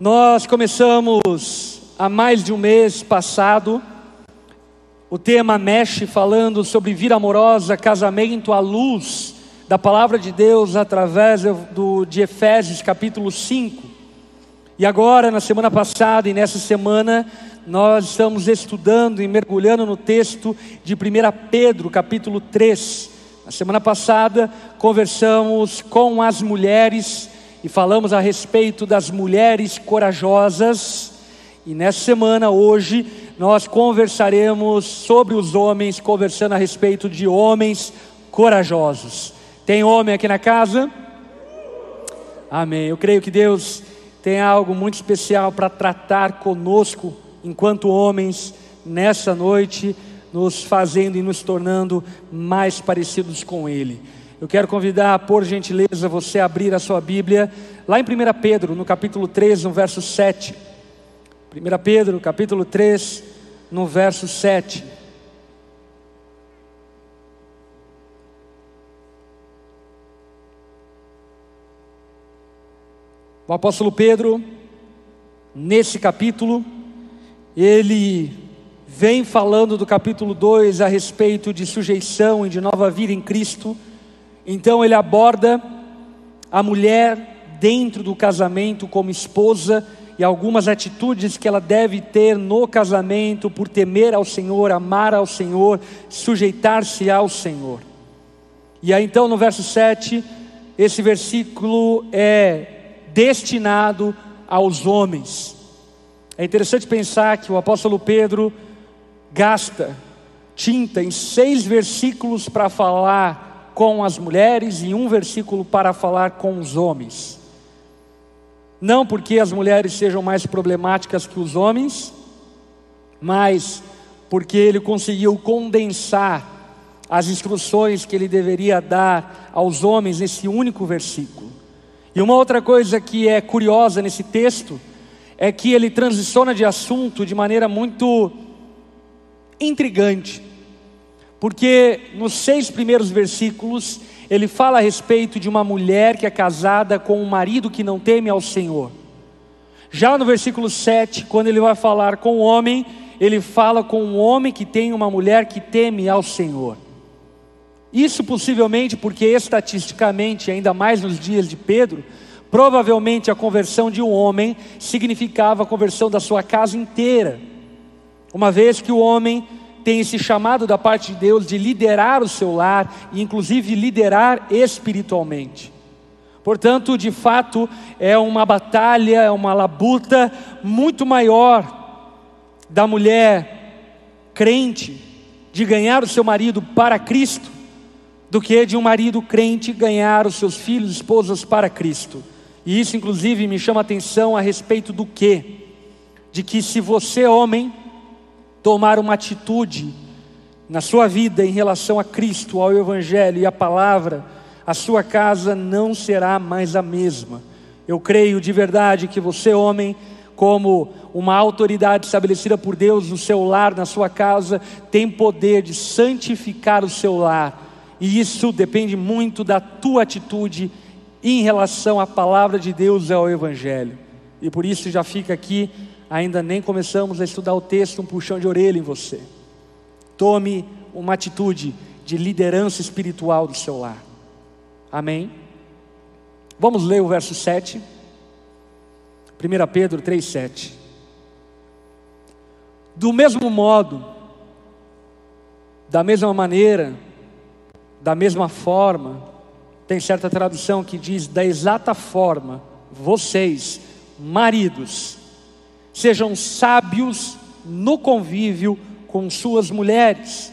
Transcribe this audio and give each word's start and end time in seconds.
Nós 0.00 0.46
começamos 0.46 1.82
há 1.98 2.08
mais 2.08 2.42
de 2.42 2.54
um 2.54 2.56
mês 2.56 3.02
passado 3.02 3.82
o 5.10 5.18
tema 5.18 5.58
mexe 5.58 6.06
falando 6.06 6.64
sobre 6.64 6.94
vida 6.94 7.16
amorosa, 7.16 7.76
casamento 7.76 8.50
à 8.54 8.60
luz 8.60 9.34
da 9.68 9.78
palavra 9.78 10.18
de 10.18 10.32
Deus 10.32 10.74
através 10.74 11.42
do, 11.72 12.06
de 12.06 12.22
Efésios 12.22 12.80
capítulo 12.80 13.30
5. 13.30 13.82
E 14.78 14.86
agora, 14.86 15.30
na 15.30 15.38
semana 15.38 15.70
passada 15.70 16.30
e 16.30 16.32
nessa 16.32 16.58
semana, 16.58 17.26
nós 17.66 18.06
estamos 18.06 18.48
estudando 18.48 19.20
e 19.20 19.28
mergulhando 19.28 19.84
no 19.84 19.98
texto 19.98 20.56
de 20.82 20.94
1 20.94 20.98
Pedro 21.50 21.90
capítulo 21.90 22.40
3. 22.40 23.10
Na 23.44 23.52
semana 23.52 23.82
passada, 23.82 24.50
conversamos 24.78 25.82
com 25.82 26.22
as 26.22 26.40
mulheres 26.40 27.28
e 27.62 27.68
falamos 27.68 28.12
a 28.12 28.20
respeito 28.20 28.86
das 28.86 29.10
mulheres 29.10 29.78
corajosas. 29.78 31.12
E 31.66 31.74
nessa 31.74 32.00
semana, 32.00 32.50
hoje, 32.50 33.06
nós 33.38 33.66
conversaremos 33.66 34.84
sobre 34.84 35.34
os 35.34 35.54
homens, 35.54 36.00
conversando 36.00 36.52
a 36.52 36.58
respeito 36.58 37.08
de 37.08 37.26
homens 37.26 37.92
corajosos. 38.30 39.34
Tem 39.66 39.84
homem 39.84 40.14
aqui 40.14 40.26
na 40.26 40.38
casa? 40.38 40.90
Amém. 42.50 42.86
Eu 42.86 42.96
creio 42.96 43.20
que 43.20 43.30
Deus 43.30 43.82
tem 44.22 44.40
algo 44.40 44.74
muito 44.74 44.94
especial 44.94 45.52
para 45.52 45.68
tratar 45.68 46.40
conosco, 46.40 47.14
enquanto 47.44 47.88
homens, 47.88 48.54
nessa 48.84 49.34
noite 49.34 49.94
nos 50.32 50.62
fazendo 50.62 51.16
e 51.16 51.22
nos 51.22 51.42
tornando 51.42 52.02
mais 52.30 52.80
parecidos 52.80 53.42
com 53.42 53.68
Ele. 53.68 54.00
Eu 54.40 54.48
quero 54.48 54.66
convidar, 54.66 55.18
por 55.18 55.44
gentileza, 55.44 56.08
você 56.08 56.38
a 56.38 56.46
abrir 56.46 56.72
a 56.74 56.78
sua 56.78 56.98
Bíblia, 56.98 57.52
lá 57.86 58.00
em 58.00 58.02
1 58.02 58.06
Pedro, 58.40 58.74
no 58.74 58.86
capítulo 58.86 59.28
3, 59.28 59.64
no 59.64 59.70
verso 59.70 60.00
7. 60.00 60.54
1 61.54 61.78
Pedro, 61.84 62.18
capítulo 62.18 62.64
3, 62.64 63.22
no 63.70 63.86
verso 63.86 64.26
7. 64.26 64.82
O 73.46 73.52
apóstolo 73.52 73.92
Pedro, 73.92 74.42
nesse 75.54 75.98
capítulo, 75.98 76.64
ele 77.54 78.32
vem 78.88 79.22
falando 79.22 79.76
do 79.76 79.84
capítulo 79.84 80.32
2 80.32 80.80
a 80.80 80.88
respeito 80.88 81.52
de 81.52 81.66
sujeição 81.66 82.46
e 82.46 82.48
de 82.48 82.58
nova 82.58 82.90
vida 82.90 83.12
em 83.12 83.20
Cristo. 83.20 83.76
Então 84.52 84.84
ele 84.84 84.94
aborda 84.94 85.62
a 86.50 86.60
mulher 86.60 87.56
dentro 87.60 88.02
do 88.02 88.16
casamento 88.16 88.88
como 88.88 89.08
esposa 89.08 89.86
e 90.18 90.24
algumas 90.24 90.66
atitudes 90.66 91.36
que 91.36 91.46
ela 91.46 91.60
deve 91.60 92.00
ter 92.00 92.36
no 92.36 92.66
casamento 92.66 93.48
por 93.48 93.68
temer 93.68 94.12
ao 94.12 94.24
Senhor, 94.24 94.72
amar 94.72 95.14
ao 95.14 95.24
Senhor, 95.24 95.78
sujeitar-se 96.08 97.08
ao 97.08 97.28
Senhor. 97.28 97.78
E 98.82 98.92
aí 98.92 99.04
então 99.04 99.28
no 99.28 99.36
verso 99.36 99.62
7, 99.62 100.24
esse 100.76 101.00
versículo 101.00 102.06
é 102.10 102.66
destinado 103.14 104.12
aos 104.48 104.84
homens. 104.84 105.54
É 106.36 106.44
interessante 106.44 106.88
pensar 106.88 107.38
que 107.38 107.52
o 107.52 107.56
apóstolo 107.56 108.00
Pedro 108.00 108.52
gasta 109.32 109.96
tinta 110.56 111.00
em 111.00 111.12
seis 111.12 111.64
versículos 111.64 112.48
para 112.48 112.68
falar 112.68 113.49
com 113.74 114.04
as 114.04 114.18
mulheres 114.18 114.82
e 114.82 114.94
um 114.94 115.08
versículo 115.08 115.64
para 115.64 115.92
falar 115.92 116.32
com 116.32 116.58
os 116.58 116.76
homens. 116.76 117.38
Não 118.80 119.04
porque 119.04 119.38
as 119.38 119.52
mulheres 119.52 119.92
sejam 119.92 120.22
mais 120.22 120.46
problemáticas 120.46 121.26
que 121.26 121.38
os 121.38 121.54
homens, 121.54 122.12
mas 123.20 123.82
porque 124.28 124.56
ele 124.56 124.80
conseguiu 124.80 125.36
condensar 125.36 126.46
as 127.08 127.28
instruções 127.28 128.06
que 128.06 128.14
ele 128.14 128.28
deveria 128.28 128.80
dar 128.80 129.50
aos 129.52 129.82
homens 129.82 130.20
nesse 130.20 130.46
único 130.46 130.86
versículo. 130.86 131.50
E 132.14 132.22
uma 132.22 132.34
outra 132.34 132.62
coisa 132.62 133.00
que 133.00 133.28
é 133.28 133.40
curiosa 133.40 134.00
nesse 134.00 134.22
texto 134.22 134.80
é 135.36 135.50
que 135.50 135.72
ele 135.72 135.90
transiciona 135.90 136.54
de 136.54 136.64
assunto 136.64 137.26
de 137.26 137.34
maneira 137.34 137.68
muito 137.68 138.30
intrigante, 139.60 140.42
porque 141.40 142.00
nos 142.14 142.34
seis 142.34 142.70
primeiros 142.70 143.10
versículos 143.10 144.00
ele 144.28 144.46
fala 144.46 144.78
a 144.78 144.82
respeito 144.82 145.40
de 145.40 145.48
uma 145.48 145.64
mulher 145.64 146.16
que 146.16 146.26
é 146.26 146.30
casada 146.30 146.98
com 146.98 147.20
um 147.20 147.24
marido 147.24 147.70
que 147.70 147.82
não 147.82 147.98
teme 147.98 148.28
ao 148.28 148.40
Senhor. 148.40 148.92
Já 149.90 150.16
no 150.16 150.24
versículo 150.24 150.70
7, 150.70 151.24
quando 151.24 151.48
ele 151.48 151.58
vai 151.58 151.74
falar 151.74 152.18
com 152.18 152.36
o 152.36 152.40
homem, 152.40 152.86
ele 153.18 153.40
fala 153.40 153.82
com 153.82 154.04
um 154.04 154.16
homem 154.16 154.52
que 154.52 154.64
tem 154.64 154.92
uma 154.92 155.10
mulher 155.10 155.46
que 155.46 155.60
teme 155.60 156.08
ao 156.08 156.22
Senhor. 156.22 156.76
Isso 157.92 158.22
possivelmente 158.22 158.96
porque 158.96 159.26
estatisticamente, 159.26 160.50
ainda 160.50 160.72
mais 160.72 161.02
nos 161.02 161.18
dias 161.18 161.48
de 161.48 161.56
Pedro, 161.56 162.04
provavelmente 162.50 163.30
a 163.30 163.34
conversão 163.34 163.90
de 163.90 164.00
um 164.00 164.10
homem 164.10 164.56
significava 164.78 165.64
a 165.64 165.66
conversão 165.66 166.08
da 166.08 166.20
sua 166.20 166.42
casa 166.42 166.76
inteira. 166.76 167.40
Uma 168.32 168.52
vez 168.52 168.80
que 168.80 168.92
o 168.92 168.98
homem 168.98 169.44
tem 169.84 170.00
esse 170.00 170.18
chamado 170.18 170.66
da 170.66 170.76
parte 170.76 171.12
de 171.12 171.18
Deus 171.18 171.46
de 171.46 171.58
liderar 171.58 172.22
o 172.22 172.28
seu 172.28 172.54
lar 172.54 173.10
e 173.12 173.20
inclusive 173.20 173.74
liderar 173.74 174.46
espiritualmente. 174.50 175.72
Portanto, 176.42 176.96
de 176.96 177.10
fato, 177.10 177.68
é 177.98 178.16
uma 178.16 178.46
batalha, 178.46 179.22
é 179.22 179.30
uma 179.30 179.52
labuta 179.52 180.32
muito 180.62 181.04
maior 181.04 181.78
da 182.68 182.86
mulher 182.86 184.32
crente 184.32 185.00
de 185.52 185.64
ganhar 185.64 186.02
o 186.02 186.06
seu 186.06 186.24
marido 186.24 186.62
para 186.62 186.98
Cristo 186.98 187.50
do 188.30 188.40
que 188.40 188.64
de 188.64 188.76
um 188.76 188.82
marido 188.82 189.20
crente 189.20 189.72
ganhar 189.72 190.26
os 190.26 190.36
seus 190.36 190.54
filhos, 190.54 190.92
esposas 190.92 191.44
para 191.44 191.68
Cristo. 191.68 192.22
E 192.64 192.78
isso 192.78 192.96
inclusive 192.96 193.46
me 193.46 193.58
chama 193.58 193.80
atenção 193.80 194.36
a 194.36 194.40
respeito 194.40 194.92
do 194.92 195.04
que? 195.04 195.66
De 196.30 196.44
que 196.44 196.62
se 196.62 196.80
você 196.80 197.26
homem 197.26 197.72
tomar 198.62 198.98
uma 198.98 199.14
atitude 199.14 199.92
na 200.68 200.80
sua 200.80 201.08
vida 201.08 201.44
em 201.44 201.50
relação 201.50 201.98
a 201.98 202.04
Cristo, 202.04 202.60
ao 202.60 202.72
Evangelho 202.72 203.38
e 203.38 203.46
à 203.46 203.52
palavra, 203.52 204.24
a 204.66 204.74
sua 204.74 205.02
casa 205.02 205.54
não 205.54 205.94
será 205.94 206.38
mais 206.38 206.76
a 206.76 206.82
mesma. 206.82 207.42
Eu 207.88 207.98
creio 207.98 208.40
de 208.40 208.52
verdade 208.52 209.08
que 209.08 209.20
você, 209.20 209.52
homem, 209.52 209.96
como 210.36 210.88
uma 211.12 211.34
autoridade 211.34 212.06
estabelecida 212.06 212.56
por 212.56 212.76
Deus 212.76 213.10
no 213.10 213.18
seu 213.18 213.44
lar, 213.44 213.74
na 213.74 213.84
sua 213.84 214.08
casa, 214.08 214.60
tem 214.90 215.10
poder 215.10 215.62
de 215.62 215.74
santificar 215.74 216.84
o 216.84 216.88
seu 216.88 217.16
lar. 217.16 217.66
E 218.00 218.20
isso 218.20 218.52
depende 218.52 218.96
muito 218.96 219.42
da 219.42 219.60
tua 219.60 220.02
atitude 220.02 220.70
em 221.22 221.42
relação 221.42 222.00
à 222.00 222.06
palavra 222.06 222.58
de 222.58 222.72
Deus 222.72 223.10
e 223.10 223.12
ao 223.12 223.28
Evangelho. 223.28 223.98
E 224.40 224.48
por 224.48 224.64
isso 224.64 224.90
já 224.90 225.04
fica 225.04 225.34
aqui 225.34 225.68
ainda 226.10 226.42
nem 226.42 226.60
começamos 226.60 227.20
a 227.20 227.24
estudar 227.24 227.54
o 227.54 227.60
texto, 227.60 228.02
um 228.02 228.04
puxão 228.04 228.40
de 228.40 228.48
orelha 228.48 228.78
em 228.78 228.82
você. 228.82 229.20
Tome 230.16 230.68
uma 230.92 231.14
atitude 231.14 231.72
de 232.04 232.16
liderança 232.16 232.80
espiritual 232.80 233.46
do 233.46 233.56
seu 233.56 233.78
lar. 233.78 234.02
Amém? 234.90 235.30
Vamos 236.58 236.82
ler 236.84 237.00
o 237.00 237.06
verso 237.06 237.32
7. 237.32 237.80
1 239.42 239.72
Pedro 239.72 240.02
3,7. 240.02 240.72
Do 242.96 243.12
mesmo 243.12 243.48
modo, 243.48 244.04
da 245.88 246.02
mesma 246.02 246.34
maneira, 246.34 246.92
da 248.00 248.16
mesma 248.16 248.48
forma, 248.48 249.22
tem 249.86 250.00
certa 250.00 250.28
tradução 250.28 250.82
que 250.82 250.98
diz 250.98 251.28
da 251.28 251.44
exata 251.44 251.94
forma, 251.94 252.60
vocês, 252.92 253.80
maridos, 254.18 255.19
Sejam 256.00 256.34
sábios 256.34 257.36
no 257.62 257.98
convívio 257.98 258.78
com 259.06 259.28
suas 259.28 259.70
mulheres 259.70 260.50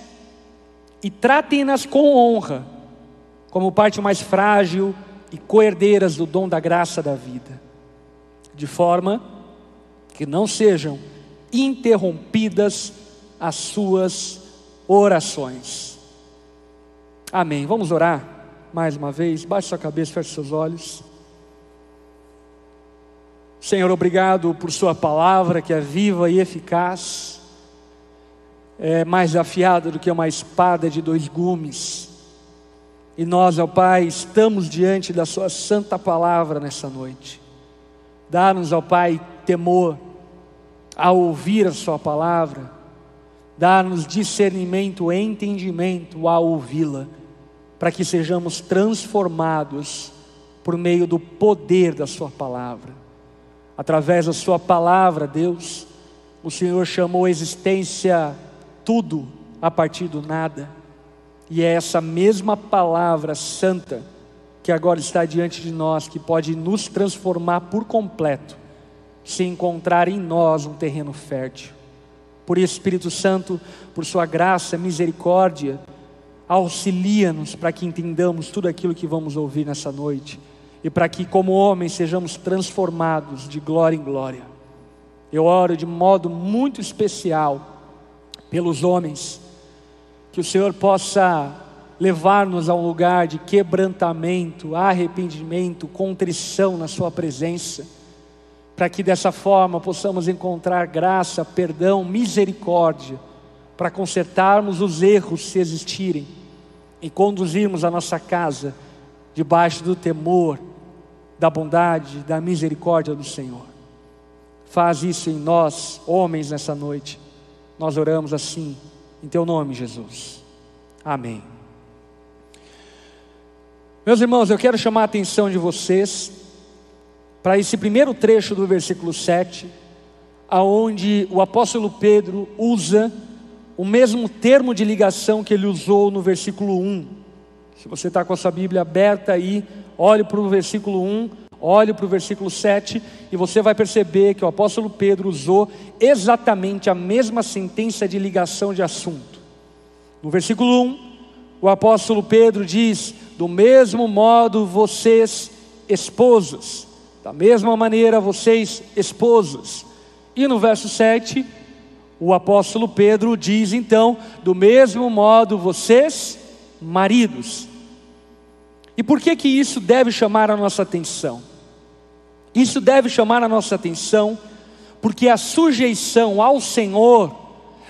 e 1.02 1.10
tratem-nas 1.10 1.86
com 1.86 2.14
honra, 2.14 2.68
como 3.50 3.72
parte 3.72 4.02
mais 4.02 4.20
frágil 4.20 4.94
e 5.32 5.38
coerdeiras 5.38 6.18
do 6.18 6.26
dom 6.26 6.50
da 6.50 6.60
graça 6.60 7.02
da 7.02 7.16
vida, 7.16 7.62
de 8.54 8.68
forma 8.68 9.24
que 10.16 10.26
não 10.26 10.46
sejam 10.46 11.00
interrompidas 11.54 12.92
as 13.40 13.56
suas 13.56 14.42
orações. 14.86 15.98
Amém. 17.32 17.66
Vamos 17.66 17.94
orar 17.94 18.28
mais 18.74 18.98
uma 18.98 19.14
vez. 19.14 19.46
Baixe 19.46 19.70
sua 19.70 19.78
cabeça, 19.78 20.12
feche 20.12 20.34
seus 20.34 20.52
olhos. 20.52 21.07
Senhor, 23.60 23.90
obrigado 23.90 24.54
por 24.54 24.72
Sua 24.72 24.94
palavra 24.94 25.62
que 25.62 25.74
é 25.74 25.80
viva 25.80 26.30
e 26.30 26.40
eficaz, 26.40 27.42
é 28.80 29.04
mais 29.04 29.36
afiada 29.36 29.90
do 29.90 30.00
que 30.00 30.12
uma 30.12 30.28
espada 30.28 30.90
de 30.90 31.02
dois 31.02 31.28
gumes. 31.28 32.10
E 33.18 33.26
nós, 33.26 33.58
ó 33.58 33.66
Pai, 33.66 34.04
estamos 34.04 34.70
diante 34.70 35.12
da 35.12 35.26
Sua 35.26 35.50
santa 35.50 35.98
palavra 35.98 36.60
nessa 36.60 36.88
noite. 36.88 37.42
Dá-nos, 38.30 38.72
ó 38.72 38.80
Pai, 38.80 39.20
temor, 39.46 39.98
a 40.96 41.12
ouvir 41.12 41.66
a 41.66 41.72
Sua 41.72 41.98
palavra, 41.98 42.72
dá-nos 43.58 44.06
discernimento 44.06 45.12
e 45.12 45.18
entendimento 45.18 46.28
a 46.28 46.38
ouvi-la, 46.38 47.08
para 47.80 47.92
que 47.92 48.06
sejamos 48.06 48.62
transformados 48.62 50.12
por 50.64 50.78
meio 50.78 51.08
do 51.08 51.20
poder 51.20 51.96
da 51.96 52.06
Sua 52.06 52.30
palavra. 52.30 53.07
Através 53.78 54.26
da 54.26 54.34
Sua 54.34 54.58
palavra, 54.58 55.28
Deus, 55.28 55.86
o 56.44 56.50
Senhor 56.50 56.84
chamou 56.86 57.26
a 57.26 57.30
existência 57.30 58.36
tudo 58.84 59.28
a 59.62 59.70
partir 59.70 60.08
do 60.08 60.22
nada, 60.22 60.68
e 61.50 61.62
é 61.62 61.74
essa 61.74 62.02
mesma 62.02 62.58
palavra 62.58 63.36
santa 63.36 64.02
que 64.64 64.72
agora 64.72 65.00
está 65.00 65.26
diante 65.26 65.62
de 65.62 65.72
nós, 65.72 66.08
que 66.08 66.18
pode 66.18 66.56
nos 66.56 66.88
transformar 66.88 67.62
por 67.62 67.86
completo, 67.86 68.58
se 69.24 69.44
encontrar 69.44 70.08
em 70.08 70.20
nós 70.20 70.66
um 70.66 70.74
terreno 70.74 71.14
fértil. 71.14 71.72
Por 72.46 72.58
isso, 72.58 72.74
Espírito 72.74 73.12
Santo, 73.12 73.62
por 73.94 74.06
Sua 74.06 74.26
graça, 74.26 74.78
misericórdia, 74.78 75.80
auxilia-nos 76.48 77.54
para 77.56 77.72
que 77.72 77.86
entendamos 77.86 78.50
tudo 78.50 78.68
aquilo 78.68 78.96
que 78.96 79.06
vamos 79.06 79.38
ouvir 79.38 79.66
nessa 79.66 79.92
noite 79.92 80.40
e 80.88 80.90
para 80.90 81.10
que, 81.10 81.26
como 81.26 81.52
homens, 81.52 81.92
sejamos 81.92 82.38
transformados 82.38 83.46
de 83.50 83.60
glória 83.60 83.98
em 83.98 84.02
glória. 84.02 84.44
Eu 85.30 85.44
oro 85.44 85.76
de 85.76 85.86
modo 85.86 86.30
muito 86.30 86.80
especial 86.80 87.60
pelos 88.50 88.86
homens, 88.86 89.42
que 90.32 90.40
o 90.40 90.44
Senhor 90.46 90.74
possa 90.74 91.54
levar-nos 92.00 92.70
a 92.70 92.74
um 92.74 92.88
lugar 92.88 93.28
de 93.28 93.38
quebrantamento, 93.38 94.78
arrependimento, 94.78 95.90
contrição 95.90 96.78
na 96.78 96.88
Sua 96.88 97.12
presença, 97.12 97.86
para 98.74 98.88
que 98.88 99.04
dessa 99.04 99.34
forma 99.34 99.82
possamos 99.82 100.30
encontrar 100.30 100.88
graça, 100.88 101.44
perdão, 101.44 102.06
misericórdia, 102.06 103.20
para 103.76 103.92
consertarmos 103.92 104.80
os 104.80 105.04
erros 105.04 105.50
se 105.50 105.60
existirem 105.60 106.26
e 107.02 107.10
conduzirmos 107.10 107.84
a 107.84 107.92
nossa 107.92 108.18
casa 108.18 108.74
debaixo 109.36 109.84
do 109.84 109.94
temor, 109.94 110.58
da 111.40 111.50
bondade, 111.50 112.20
da 112.20 112.42
misericórdia 112.42 113.14
do 113.14 113.24
Senhor. 113.24 113.66
Faz 114.66 115.04
isso 115.04 115.30
em 115.30 115.36
nós, 115.36 116.02
homens, 116.06 116.52
nessa 116.52 116.76
noite. 116.76 117.20
Nós 117.78 117.98
oramos 117.98 118.34
assim, 118.34 118.76
em 119.24 119.28
Teu 119.28 119.46
nome, 119.46 119.74
Jesus. 119.74 120.44
Amém. 121.04 121.42
Meus 124.06 124.22
irmãos, 124.22 124.50
eu 124.50 124.58
quero 124.58 124.78
chamar 124.78 125.02
a 125.02 125.06
atenção 125.06 125.50
de 125.50 125.58
vocês 125.58 126.32
para 127.44 127.58
esse 127.58 127.78
primeiro 127.78 128.14
trecho 128.14 128.56
do 128.56 128.66
versículo 128.66 129.14
7, 129.14 129.68
aonde 130.50 131.28
o 131.30 131.42
apóstolo 131.42 131.90
Pedro 131.90 132.48
usa 132.58 133.12
o 133.78 133.86
mesmo 133.86 134.28
termo 134.28 134.74
de 134.74 134.84
ligação 134.84 135.44
que 135.44 135.54
ele 135.54 135.68
usou 135.68 136.10
no 136.10 136.22
versículo 136.22 136.80
1. 136.80 137.08
Se 137.78 137.88
você 137.88 138.08
está 138.08 138.26
com 138.26 138.34
a 138.34 138.38
sua 138.38 138.50
Bíblia 138.50 138.82
aberta 138.82 139.34
aí, 139.34 139.64
olhe 139.98 140.24
para 140.24 140.40
o 140.40 140.48
versículo 140.50 141.04
1, 141.04 141.30
olhe 141.60 141.94
para 141.94 142.06
o 142.06 142.10
versículo 142.10 142.50
7, 142.50 143.02
e 143.32 143.36
você 143.36 143.62
vai 143.62 143.74
perceber 143.74 144.36
que 144.36 144.46
o 144.46 144.48
apóstolo 144.48 144.90
Pedro 144.90 145.28
usou 145.28 145.70
exatamente 146.00 146.90
a 146.90 146.96
mesma 146.96 147.42
sentença 147.42 148.08
de 148.08 148.20
ligação 148.20 148.74
de 148.74 148.84
assunto. 148.84 149.40
No 150.22 150.30
versículo 150.30 150.84
1, 150.84 151.00
o 151.62 151.70
apóstolo 151.70 152.22
Pedro 152.22 152.66
diz: 152.66 153.14
do 153.38 153.48
mesmo 153.48 154.08
modo, 154.08 154.66
vocês, 154.66 155.52
esposas, 155.88 156.88
da 157.24 157.34
mesma 157.34 157.76
maneira, 157.76 158.20
vocês, 158.20 158.84
esposas. 158.96 159.86
E 160.36 160.48
no 160.48 160.60
verso 160.60 160.88
7, 160.88 161.46
o 162.20 162.34
apóstolo 162.34 162.88
Pedro 162.88 163.36
diz 163.36 163.74
então: 163.74 164.18
do 164.44 164.54
mesmo 164.54 165.10
modo, 165.10 165.58
vocês, 165.58 166.38
maridos. 166.82 167.67
E 168.98 169.04
por 169.04 169.22
que 169.22 169.36
que 169.36 169.48
isso 169.48 169.80
deve 169.80 170.12
chamar 170.12 170.50
a 170.50 170.58
nossa 170.58 170.82
atenção? 170.82 171.42
Isso 172.54 172.82
deve 172.82 173.08
chamar 173.08 173.44
a 173.44 173.48
nossa 173.48 173.76
atenção 173.76 174.38
porque 175.00 175.30
a 175.30 175.38
sujeição 175.38 176.42
ao 176.42 176.60
Senhor 176.60 177.34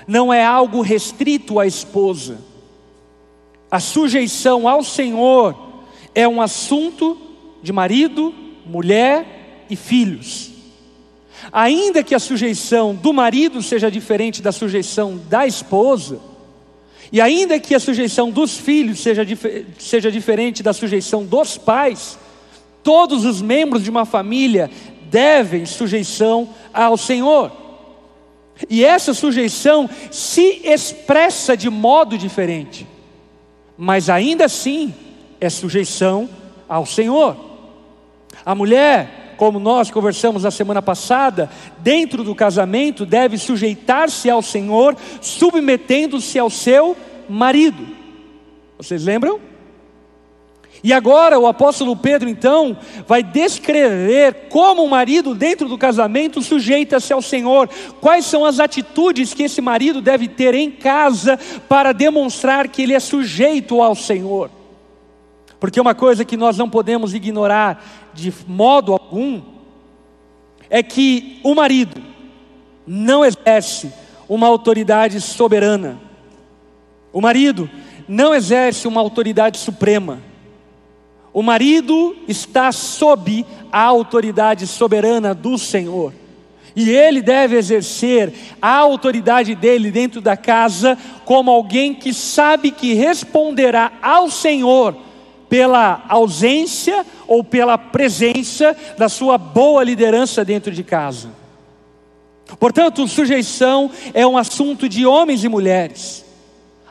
não 0.06 0.34
é 0.34 0.46
algo 0.46 0.82
restrito 0.82 1.60
à 1.60 1.66
esposa. 1.66 2.38
A 3.72 3.80
sujeição 3.80 4.68
ao 4.68 4.84
Senhor 4.84 5.56
é 6.14 6.28
um 6.28 6.42
assunto 6.42 7.18
de 7.64 7.72
marido, 7.72 8.34
mulher 8.66 9.66
e 9.70 9.76
filhos. 9.76 10.52
Ainda 11.52 12.04
que 12.04 12.16
a 12.16 12.20
sujeição 12.20 12.94
do 12.94 13.14
marido 13.14 13.62
seja 13.62 13.90
diferente 13.90 14.42
da 14.42 14.52
sujeição 14.52 15.18
da 15.30 15.48
esposa, 15.48 16.20
e 17.12 17.22
ainda 17.22 17.60
que 17.60 17.74
a 17.74 17.80
sujeição 17.80 18.30
dos 18.30 18.58
filhos 18.58 19.00
seja, 19.00 19.26
seja 19.78 20.12
diferente 20.12 20.62
da 20.62 20.74
sujeição 20.74 21.26
dos 21.26 21.58
pais, 21.58 22.18
todos 22.84 23.26
os 23.26 23.42
membros 23.42 23.84
de 23.84 23.90
uma 23.90 24.06
família 24.06 24.70
devem 25.10 25.66
sujeição 25.66 26.50
ao 26.74 26.98
Senhor. 26.98 27.52
E 28.70 28.84
essa 28.84 29.14
sujeição 29.14 29.90
se 30.12 30.62
expressa 30.64 31.56
de 31.56 31.70
modo 31.70 32.18
diferente 32.18 32.88
mas 33.78 34.10
ainda 34.10 34.46
assim 34.46 34.94
é 35.40 35.50
sujeição 35.50 36.28
ao 36.68 36.86
Senhor. 36.86 37.38
A 38.44 38.56
mulher, 38.56 39.17
como 39.38 39.60
nós 39.60 39.90
conversamos 39.92 40.44
na 40.44 40.52
semana 40.52 40.82
passada, 40.82 41.50
dentro 41.80 42.24
do 42.24 42.36
casamento 42.36 43.06
deve 43.06 43.38
sujeitar-se 43.38 44.30
ao 44.30 44.42
Senhor, 44.42 44.98
submetendo-se 45.22 46.38
ao 46.38 46.50
seu 46.50 46.98
marido. 47.30 47.88
Vocês 48.78 49.06
lembram? 49.06 49.40
E 50.84 50.94
agora 50.94 51.40
o 51.40 51.48
apóstolo 51.48 51.96
Pedro 51.96 52.30
então 52.30 52.78
vai 53.08 53.24
descrever 53.24 54.48
como 54.50 54.84
o 54.84 54.90
marido 54.90 55.34
dentro 55.34 55.68
do 55.68 55.78
casamento 55.78 56.42
sujeita-se 56.42 57.12
ao 57.12 57.22
Senhor, 57.22 57.70
quais 58.00 58.26
são 58.26 58.46
as 58.46 58.60
atitudes 58.60 59.34
que 59.34 59.44
esse 59.44 59.62
marido 59.62 60.02
deve 60.02 60.28
ter 60.28 60.54
em 60.54 60.70
casa 60.70 61.40
para 61.68 61.94
demonstrar 61.94 62.68
que 62.68 62.84
ele 62.84 62.94
é 62.94 63.00
sujeito 63.00 63.82
ao 63.82 63.96
Senhor. 63.96 64.52
Porque 65.60 65.82
uma 65.82 65.96
coisa 65.96 66.24
que 66.24 66.38
nós 66.38 66.58
não 66.58 66.70
podemos 66.70 67.16
ignorar 67.16 68.07
de 68.18 68.34
modo 68.48 68.94
algum 68.94 69.42
é 70.72 70.82
que 70.82 71.40
o 71.44 71.54
marido 71.54 72.02
não 72.86 73.24
exerce 73.24 73.94
uma 74.28 74.48
autoridade 74.48 75.22
soberana. 75.22 76.00
O 77.14 77.22
marido 77.22 77.70
não 78.08 78.34
exerce 78.34 78.88
uma 78.88 79.00
autoridade 79.00 79.60
suprema. 79.60 80.20
O 81.32 81.44
marido 81.44 82.18
está 82.28 82.72
sob 82.72 83.46
a 83.72 83.82
autoridade 83.84 84.66
soberana 84.66 85.36
do 85.36 85.56
Senhor. 85.56 86.12
E 86.76 86.90
ele 86.90 87.22
deve 87.22 87.56
exercer 87.56 88.34
a 88.60 88.78
autoridade 88.78 89.54
dele 89.54 89.92
dentro 89.92 90.20
da 90.22 90.36
casa 90.36 90.98
como 91.24 91.52
alguém 91.52 91.94
que 91.94 92.14
sabe 92.14 92.72
que 92.72 92.94
responderá 92.94 93.92
ao 94.02 94.30
Senhor 94.32 95.07
pela 95.50 96.04
ausência 96.10 97.06
ou 97.28 97.44
pela 97.44 97.78
presença 97.78 98.76
da 98.98 99.08
sua 99.08 99.38
boa 99.38 99.84
liderança 99.84 100.44
dentro 100.44 100.72
de 100.72 100.84
casa. 100.84 101.30
Portanto, 102.60 103.08
sujeição 103.08 103.92
é 104.14 104.26
um 104.26 104.38
assunto 104.38 104.88
de 104.88 105.06
homens 105.06 105.44
e 105.44 105.50
mulheres 105.50 106.28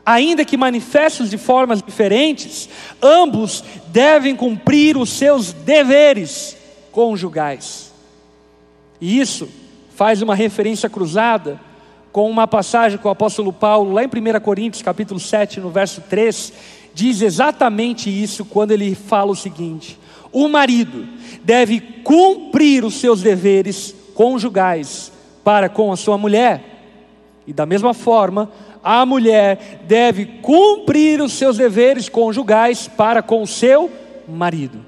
ainda 0.07 0.45
que 0.45 0.57
manifestos 0.57 1.29
de 1.29 1.37
formas 1.37 1.83
diferentes, 1.83 2.69
ambos 3.03 3.65
devem 3.89 4.37
cumprir 4.37 4.97
os 4.97 5.11
seus 5.11 5.53
deveres 5.53 6.57
conjugais. 6.93 7.93
E 9.01 9.19
isso 9.19 9.49
faz 9.97 10.23
uma 10.23 10.37
referência 10.37 10.89
cruzada 10.89 11.61
com 12.13 12.31
uma 12.31 12.47
passagem 12.47 12.99
que 12.99 13.07
o 13.07 13.11
apóstolo 13.11 13.53
Paulo, 13.53 13.93
lá 13.93 14.05
em 14.05 14.07
1 14.07 14.41
Coríntios, 14.41 14.81
capítulo 14.81 15.19
7, 15.19 15.59
no 15.59 15.71
verso 15.71 16.01
3, 16.03 16.53
diz 16.97 17.21
exatamente 17.21 18.09
isso 18.09 18.43
quando 18.43 18.71
ele 18.71 18.95
fala 18.95 19.31
o 19.31 19.37
seguinte: 19.37 19.99
o 20.33 20.49
marido 20.49 21.07
deve 21.45 21.79
cumprir 21.79 22.87
os 22.87 22.95
seus 22.95 23.21
deveres 23.21 23.95
conjugais 24.15 25.13
para 25.45 25.69
com 25.69 25.93
a 25.93 25.97
sua 25.97 26.17
mulher, 26.17 26.65
e 27.47 27.53
da 27.53 27.67
mesma 27.67 27.93
forma, 27.93 28.51
a 28.83 29.05
mulher 29.05 29.83
deve 29.87 30.25
cumprir 30.41 31.21
os 31.21 31.35
seus 31.35 31.59
deveres 31.59 32.09
conjugais 32.09 32.89
para 32.89 33.23
com 33.23 33.43
o 33.43 33.47
seu 33.47 33.91
marido. 34.27 34.81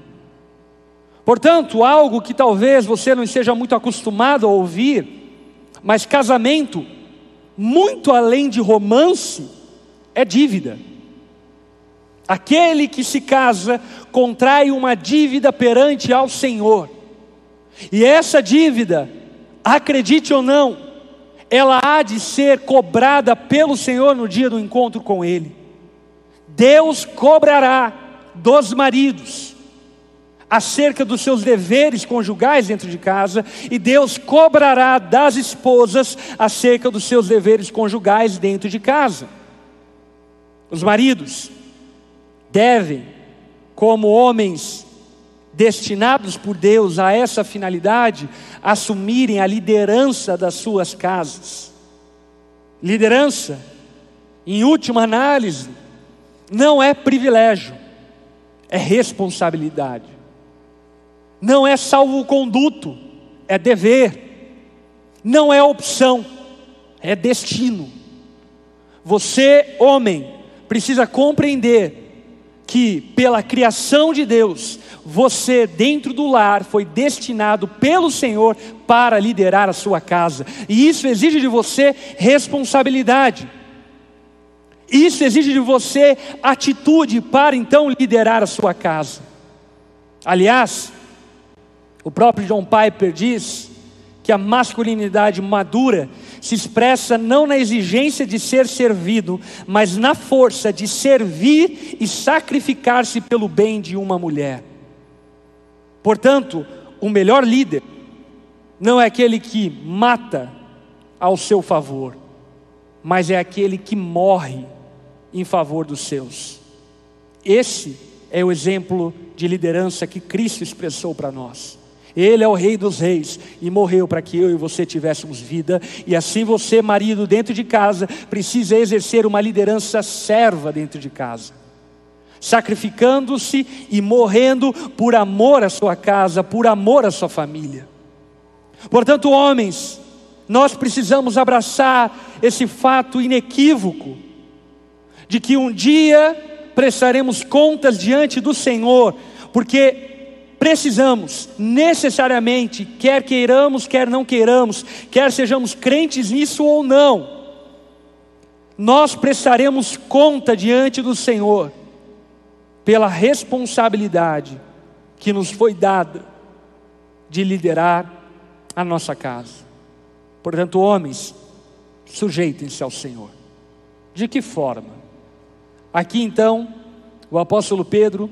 Portanto, 1.23 1.83
algo 1.83 2.23
que 2.23 2.33
talvez 2.33 2.87
você 2.87 3.13
não 3.13 3.21
esteja 3.21 3.53
muito 3.53 3.75
acostumado 3.75 4.47
a 4.47 4.49
ouvir, 4.49 5.29
mas 5.83 6.07
casamento, 6.07 6.83
muito 7.55 8.11
além 8.11 8.49
de 8.49 8.59
romance, 8.59 9.47
é 10.15 10.25
dívida. 10.25 10.88
Aquele 12.29 12.87
que 12.87 13.03
se 13.03 13.21
casa 13.21 13.81
contrai 14.11 14.69
uma 14.69 14.95
dívida 14.95 15.51
perante 15.51 16.13
ao 16.13 16.29
Senhor, 16.29 16.87
e 17.91 18.05
essa 18.05 18.39
dívida 18.39 19.09
acredite 19.63 20.31
ou 20.31 20.43
não, 20.43 20.77
ela 21.49 21.79
há 21.83 22.03
de 22.03 22.19
ser 22.19 22.59
cobrada 22.59 23.35
pelo 23.35 23.75
Senhor 23.75 24.15
no 24.15 24.27
dia 24.27 24.47
do 24.47 24.59
encontro 24.59 25.01
com 25.01 25.25
Ele. 25.25 25.55
Deus 26.47 27.03
cobrará 27.03 27.91
dos 28.35 28.75
maridos 28.75 29.55
acerca 30.47 31.03
dos 31.03 31.21
seus 31.21 31.43
deveres 31.43 32.05
conjugais 32.05 32.67
dentro 32.67 32.87
de 32.87 32.99
casa, 32.99 33.43
e 33.71 33.79
Deus 33.79 34.19
cobrará 34.19 34.99
das 34.99 35.35
esposas 35.35 36.15
acerca 36.37 36.91
dos 36.91 37.05
seus 37.05 37.27
deveres 37.27 37.71
conjugais 37.71 38.37
dentro 38.37 38.69
de 38.69 38.79
casa. 38.79 39.27
Os 40.69 40.83
maridos 40.83 41.57
devem, 42.51 43.05
como 43.75 44.07
homens 44.07 44.85
destinados 45.53 46.37
por 46.37 46.55
Deus 46.55 46.99
a 46.99 47.11
essa 47.11 47.43
finalidade, 47.43 48.29
assumirem 48.61 49.39
a 49.39 49.47
liderança 49.47 50.37
das 50.37 50.53
suas 50.55 50.93
casas. 50.93 51.73
Liderança, 52.81 53.59
em 54.45 54.63
última 54.63 55.03
análise, 55.03 55.69
não 56.51 56.81
é 56.81 56.93
privilégio, 56.93 57.75
é 58.69 58.77
responsabilidade 58.77 60.19
não 61.41 61.65
é 61.65 61.77
salvo-conduto, 61.77 62.97
é 63.47 63.57
dever, 63.57 64.53
não 65.23 65.53
é 65.53 65.63
opção, 65.63 66.25
é 67.01 67.15
destino. 67.15 67.89
Você, 69.03 69.75
homem, 69.79 70.33
precisa 70.67 71.07
compreender 71.07 72.08
que, 72.69 73.01
pela 73.01 73.41
criação 73.41 74.13
de 74.13 74.27
Deus, 74.27 74.77
você, 75.03 75.65
dentro 75.65 76.13
do 76.13 76.27
lar, 76.29 76.63
foi 76.63 76.85
destinado 76.85 77.67
pelo 77.67 78.11
Senhor 78.11 78.55
para 78.85 79.17
liderar 79.17 79.67
a 79.67 79.73
sua 79.73 79.99
casa, 79.99 80.45
e 80.69 80.87
isso 80.87 81.07
exige 81.07 81.39
de 81.39 81.47
você 81.47 81.95
responsabilidade. 82.19 83.49
Isso 84.87 85.23
exige 85.23 85.51
de 85.51 85.59
você 85.59 86.15
atitude 86.43 87.21
para 87.21 87.55
então 87.55 87.89
liderar 87.89 88.43
a 88.43 88.47
sua 88.47 88.71
casa. 88.71 89.21
Aliás, 90.23 90.93
o 92.03 92.11
próprio 92.11 92.45
John 92.45 92.63
Piper 92.63 93.11
diz 93.11 93.71
que 94.21 94.31
a 94.31 94.37
masculinidade 94.37 95.41
madura 95.41 96.07
se 96.41 96.55
expressa 96.55 97.17
não 97.17 97.47
na 97.47 97.57
exigência 97.57 98.25
de 98.25 98.39
ser 98.39 98.67
servido, 98.67 99.39
mas 99.65 99.97
na 99.97 100.13
força 100.13 100.71
de 100.71 100.87
servir 100.87 101.97
e 101.99 102.07
sacrificar-se 102.07 103.21
pelo 103.21 103.47
bem 103.47 103.81
de 103.81 103.95
uma 103.95 104.17
mulher. 104.17 104.63
Portanto, 106.03 106.65
o 107.01 107.09
melhor 107.09 107.43
líder 107.43 107.83
não 108.79 108.99
é 108.99 109.05
aquele 109.05 109.39
que 109.39 109.69
mata 109.69 110.51
ao 111.19 111.35
seu 111.35 111.61
favor, 111.61 112.15
mas 113.03 113.29
é 113.29 113.37
aquele 113.37 113.77
que 113.77 113.95
morre 113.95 114.65
em 115.33 115.43
favor 115.43 115.85
dos 115.85 116.01
seus. 116.01 116.59
Esse 117.43 117.97
é 118.29 118.43
o 118.43 118.51
exemplo 118.51 119.13
de 119.35 119.47
liderança 119.47 120.05
que 120.05 120.19
Cristo 120.19 120.63
expressou 120.63 121.15
para 121.15 121.31
nós. 121.31 121.78
Ele 122.19 122.43
é 122.43 122.47
o 122.47 122.53
Rei 122.53 122.75
dos 122.75 122.99
Reis 122.99 123.39
e 123.61 123.69
morreu 123.69 124.05
para 124.07 124.21
que 124.21 124.37
eu 124.37 124.49
e 124.49 124.55
você 124.55 124.85
tivéssemos 124.85 125.39
vida. 125.39 125.81
E 126.05 126.15
assim 126.15 126.43
você, 126.43 126.81
marido, 126.81 127.25
dentro 127.25 127.53
de 127.53 127.63
casa, 127.63 128.09
precisa 128.29 128.75
exercer 128.75 129.25
uma 129.25 129.39
liderança 129.39 130.03
serva 130.03 130.69
dentro 130.71 130.99
de 130.99 131.09
casa, 131.09 131.53
sacrificando-se 132.41 133.65
e 133.89 134.01
morrendo 134.01 134.73
por 134.73 135.15
amor 135.15 135.63
à 135.63 135.69
sua 135.69 135.95
casa, 135.95 136.43
por 136.43 136.67
amor 136.67 137.05
à 137.05 137.11
sua 137.11 137.29
família. 137.29 137.87
Portanto, 138.89 139.31
homens, 139.31 140.01
nós 140.47 140.75
precisamos 140.75 141.37
abraçar 141.37 142.39
esse 142.41 142.67
fato 142.67 143.21
inequívoco 143.21 144.17
de 145.29 145.39
que 145.39 145.55
um 145.55 145.71
dia 145.71 146.35
prestaremos 146.75 147.43
contas 147.45 147.97
diante 147.97 148.41
do 148.41 148.53
Senhor, 148.53 149.15
porque 149.53 150.08
precisamos 150.59 151.49
necessariamente, 151.57 152.85
quer 152.85 153.23
queiramos, 153.23 153.87
quer 153.87 154.09
não 154.09 154.25
queiramos, 154.25 154.83
quer 155.09 155.31
sejamos 155.31 155.73
crentes 155.73 156.29
nisso 156.29 156.65
ou 156.65 156.83
não, 156.83 157.39
nós 158.77 159.15
prestaremos 159.15 159.97
conta 159.97 160.55
diante 160.55 161.01
do 161.01 161.15
Senhor 161.15 161.71
pela 162.83 163.07
responsabilidade 163.07 164.59
que 165.17 165.33
nos 165.33 165.49
foi 165.49 165.73
dada 165.73 166.25
de 167.29 167.43
liderar 167.43 168.11
a 168.75 168.83
nossa 168.83 169.15
casa. 169.15 169.65
Portanto, 170.41 170.79
homens, 170.79 171.35
sujeitem-se 172.05 172.81
ao 172.81 172.89
Senhor. 172.89 173.29
De 174.13 174.27
que 174.27 174.41
forma? 174.41 174.99
Aqui 175.93 176.23
então, 176.23 176.73
o 177.29 177.37
apóstolo 177.37 177.83
Pedro, 177.83 178.29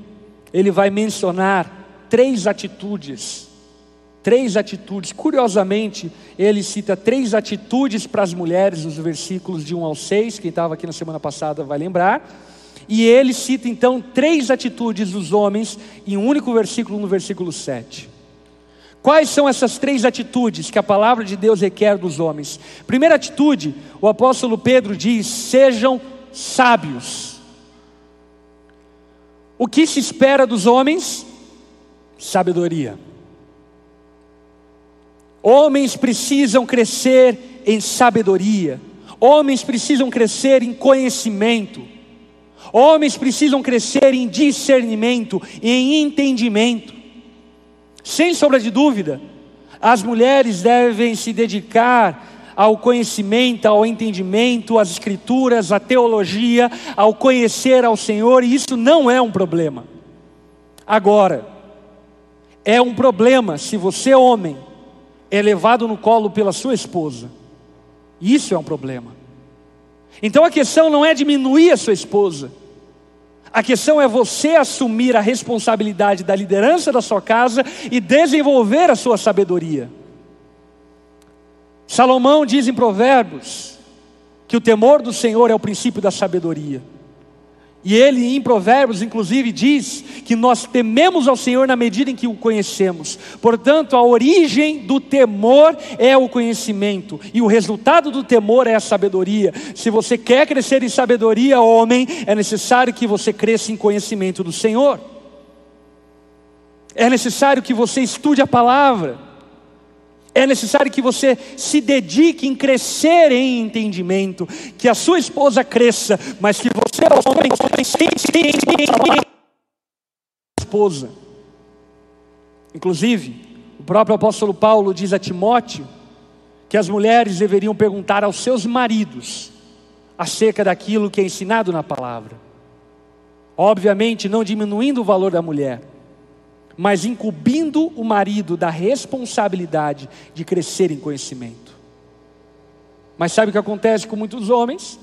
ele 0.52 0.70
vai 0.70 0.90
mencionar 0.90 1.77
três 2.08 2.46
atitudes. 2.46 3.48
Três 4.22 4.56
atitudes. 4.56 5.12
Curiosamente, 5.12 6.10
ele 6.38 6.62
cita 6.62 6.96
três 6.96 7.34
atitudes 7.34 8.06
para 8.06 8.22
as 8.22 8.34
mulheres 8.34 8.84
nos 8.84 8.96
versículos 8.96 9.64
de 9.64 9.74
1 9.74 9.84
ao 9.84 9.94
6. 9.94 10.38
Quem 10.38 10.50
estava 10.50 10.74
aqui 10.74 10.86
na 10.86 10.92
semana 10.92 11.20
passada 11.20 11.64
vai 11.64 11.78
lembrar. 11.78 12.46
E 12.88 13.04
ele 13.04 13.34
cita 13.34 13.68
então 13.68 14.00
três 14.00 14.50
atitudes 14.50 15.10
dos 15.10 15.32
homens 15.32 15.78
em 16.06 16.16
um 16.16 16.26
único 16.26 16.52
versículo, 16.52 16.98
no 16.98 17.06
versículo 17.06 17.52
7. 17.52 18.08
Quais 19.02 19.28
são 19.28 19.48
essas 19.48 19.78
três 19.78 20.04
atitudes 20.04 20.70
que 20.70 20.78
a 20.78 20.82
palavra 20.82 21.24
de 21.24 21.36
Deus 21.36 21.60
requer 21.60 21.96
dos 21.96 22.18
homens? 22.18 22.58
Primeira 22.86 23.14
atitude, 23.14 23.74
o 24.00 24.08
apóstolo 24.08 24.58
Pedro 24.58 24.96
diz: 24.96 25.26
sejam 25.26 26.00
sábios. 26.32 27.36
O 29.56 29.66
que 29.66 29.86
se 29.86 29.98
espera 29.98 30.46
dos 30.46 30.66
homens? 30.66 31.26
Sabedoria. 32.18 32.98
Homens 35.42 35.96
precisam 35.96 36.66
crescer 36.66 37.62
em 37.64 37.80
sabedoria. 37.80 38.80
Homens 39.20 39.62
precisam 39.62 40.10
crescer 40.10 40.62
em 40.62 40.74
conhecimento. 40.74 41.82
Homens 42.72 43.16
precisam 43.16 43.62
crescer 43.62 44.12
em 44.12 44.28
discernimento, 44.28 45.40
em 45.62 46.02
entendimento. 46.02 46.92
Sem 48.04 48.34
sombra 48.34 48.60
de 48.60 48.70
dúvida, 48.70 49.20
as 49.80 50.02
mulheres 50.02 50.62
devem 50.62 51.14
se 51.14 51.32
dedicar 51.32 52.52
ao 52.56 52.76
conhecimento, 52.76 53.66
ao 53.66 53.86
entendimento, 53.86 54.78
às 54.78 54.90
escrituras, 54.90 55.70
à 55.70 55.78
teologia, 55.78 56.70
ao 56.96 57.14
conhecer 57.14 57.84
ao 57.84 57.96
Senhor, 57.96 58.42
e 58.42 58.52
isso 58.52 58.76
não 58.76 59.08
é 59.08 59.22
um 59.22 59.30
problema. 59.30 59.84
Agora, 60.84 61.57
é 62.70 62.82
um 62.82 62.94
problema 62.94 63.56
se 63.56 63.78
você, 63.78 64.14
homem, 64.14 64.54
é 65.30 65.40
levado 65.40 65.88
no 65.88 65.96
colo 65.96 66.28
pela 66.28 66.52
sua 66.52 66.74
esposa. 66.74 67.30
Isso 68.20 68.54
é 68.54 68.58
um 68.58 68.62
problema. 68.62 69.16
Então 70.22 70.44
a 70.44 70.50
questão 70.50 70.90
não 70.90 71.02
é 71.02 71.14
diminuir 71.14 71.70
a 71.70 71.78
sua 71.78 71.94
esposa. 71.94 72.52
A 73.50 73.62
questão 73.62 73.98
é 73.98 74.06
você 74.06 74.48
assumir 74.50 75.16
a 75.16 75.20
responsabilidade 75.22 76.22
da 76.22 76.36
liderança 76.36 76.92
da 76.92 77.00
sua 77.00 77.22
casa 77.22 77.64
e 77.90 78.00
desenvolver 78.00 78.90
a 78.90 78.96
sua 78.96 79.16
sabedoria. 79.16 79.88
Salomão 81.86 82.44
diz 82.44 82.68
em 82.68 82.74
Provérbios 82.74 83.78
que 84.46 84.58
o 84.58 84.60
temor 84.60 85.00
do 85.00 85.14
Senhor 85.14 85.50
é 85.50 85.54
o 85.54 85.58
princípio 85.58 86.02
da 86.02 86.10
sabedoria. 86.10 86.82
E 87.88 87.94
ele, 87.94 88.36
em 88.36 88.42
Provérbios, 88.42 89.00
inclusive, 89.00 89.50
diz 89.50 90.04
que 90.26 90.36
nós 90.36 90.66
tememos 90.66 91.26
ao 91.26 91.34
Senhor 91.34 91.66
na 91.66 91.74
medida 91.74 92.10
em 92.10 92.14
que 92.14 92.26
o 92.26 92.34
conhecemos. 92.34 93.18
Portanto, 93.40 93.96
a 93.96 94.02
origem 94.02 94.80
do 94.80 95.00
temor 95.00 95.74
é 95.98 96.14
o 96.14 96.28
conhecimento, 96.28 97.18
e 97.32 97.40
o 97.40 97.46
resultado 97.46 98.10
do 98.10 98.22
temor 98.22 98.66
é 98.66 98.74
a 98.74 98.80
sabedoria. 98.80 99.54
Se 99.74 99.88
você 99.88 100.18
quer 100.18 100.46
crescer 100.46 100.82
em 100.82 100.88
sabedoria, 100.90 101.62
homem, 101.62 102.06
é 102.26 102.34
necessário 102.34 102.92
que 102.92 103.06
você 103.06 103.32
cresça 103.32 103.72
em 103.72 103.76
conhecimento 103.76 104.44
do 104.44 104.52
Senhor. 104.52 105.00
É 106.94 107.08
necessário 107.08 107.62
que 107.62 107.72
você 107.72 108.02
estude 108.02 108.42
a 108.42 108.46
palavra. 108.46 109.16
É 110.34 110.46
necessário 110.46 110.92
que 110.92 111.00
você 111.00 111.38
se 111.56 111.80
dedique 111.80 112.46
em 112.46 112.54
crescer 112.54 113.32
em 113.32 113.60
entendimento, 113.60 114.46
que 114.76 114.88
a 114.88 114.94
sua 114.94 115.18
esposa 115.18 115.64
cresça, 115.64 116.20
mas 116.38 116.60
que 116.60 116.68
homem 119.00 119.20
esposa. 120.60 121.10
Inclusive, 122.74 123.56
o 123.80 123.82
próprio 123.82 124.14
apóstolo 124.16 124.52
Paulo 124.52 124.92
diz 124.92 125.12
a 125.12 125.18
Timóteo 125.18 125.86
que 126.68 126.76
as 126.76 126.88
mulheres 126.88 127.38
deveriam 127.38 127.74
perguntar 127.74 128.22
aos 128.22 128.36
seus 128.36 128.66
maridos 128.66 129.50
acerca 130.18 130.62
daquilo 130.62 131.10
que 131.10 131.20
é 131.20 131.24
ensinado 131.24 131.72
na 131.72 131.82
palavra. 131.82 132.36
Obviamente, 133.56 134.28
não 134.28 134.44
diminuindo 134.44 135.00
o 135.00 135.04
valor 135.04 135.32
da 135.32 135.40
mulher, 135.40 135.80
mas 136.76 137.04
incumbindo 137.04 137.86
o 137.96 138.04
marido 138.04 138.56
da 138.56 138.68
responsabilidade 138.68 140.08
de 140.34 140.44
crescer 140.44 140.90
em 140.90 140.98
conhecimento. 140.98 141.76
Mas 143.16 143.32
sabe 143.32 143.48
o 143.48 143.52
que 143.52 143.58
acontece 143.58 144.06
com 144.06 144.14
muitos 144.14 144.50
homens? 144.50 145.00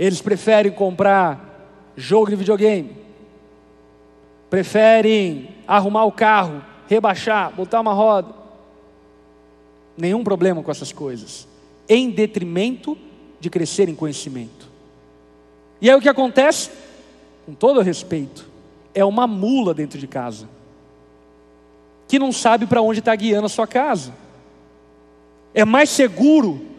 Eles 0.00 0.22
preferem 0.22 0.72
comprar 0.72 1.92
jogo 1.94 2.30
de 2.30 2.36
videogame, 2.36 2.96
preferem 4.48 5.50
arrumar 5.68 6.06
o 6.06 6.12
carro, 6.12 6.64
rebaixar, 6.88 7.52
botar 7.54 7.82
uma 7.82 7.92
roda. 7.92 8.34
Nenhum 9.98 10.24
problema 10.24 10.62
com 10.62 10.70
essas 10.70 10.90
coisas, 10.90 11.46
em 11.86 12.08
detrimento 12.08 12.96
de 13.38 13.50
crescer 13.50 13.90
em 13.90 13.94
conhecimento. 13.94 14.70
E 15.82 15.90
aí 15.90 15.94
o 15.94 16.00
que 16.00 16.08
acontece? 16.08 16.70
Com 17.44 17.52
todo 17.52 17.82
respeito, 17.82 18.48
é 18.94 19.04
uma 19.04 19.26
mula 19.26 19.74
dentro 19.74 19.98
de 19.98 20.06
casa, 20.06 20.48
que 22.08 22.18
não 22.18 22.32
sabe 22.32 22.64
para 22.66 22.80
onde 22.80 23.00
está 23.00 23.14
guiando 23.14 23.44
a 23.44 23.50
sua 23.50 23.66
casa. 23.66 24.14
É 25.52 25.62
mais 25.62 25.90
seguro 25.90 26.70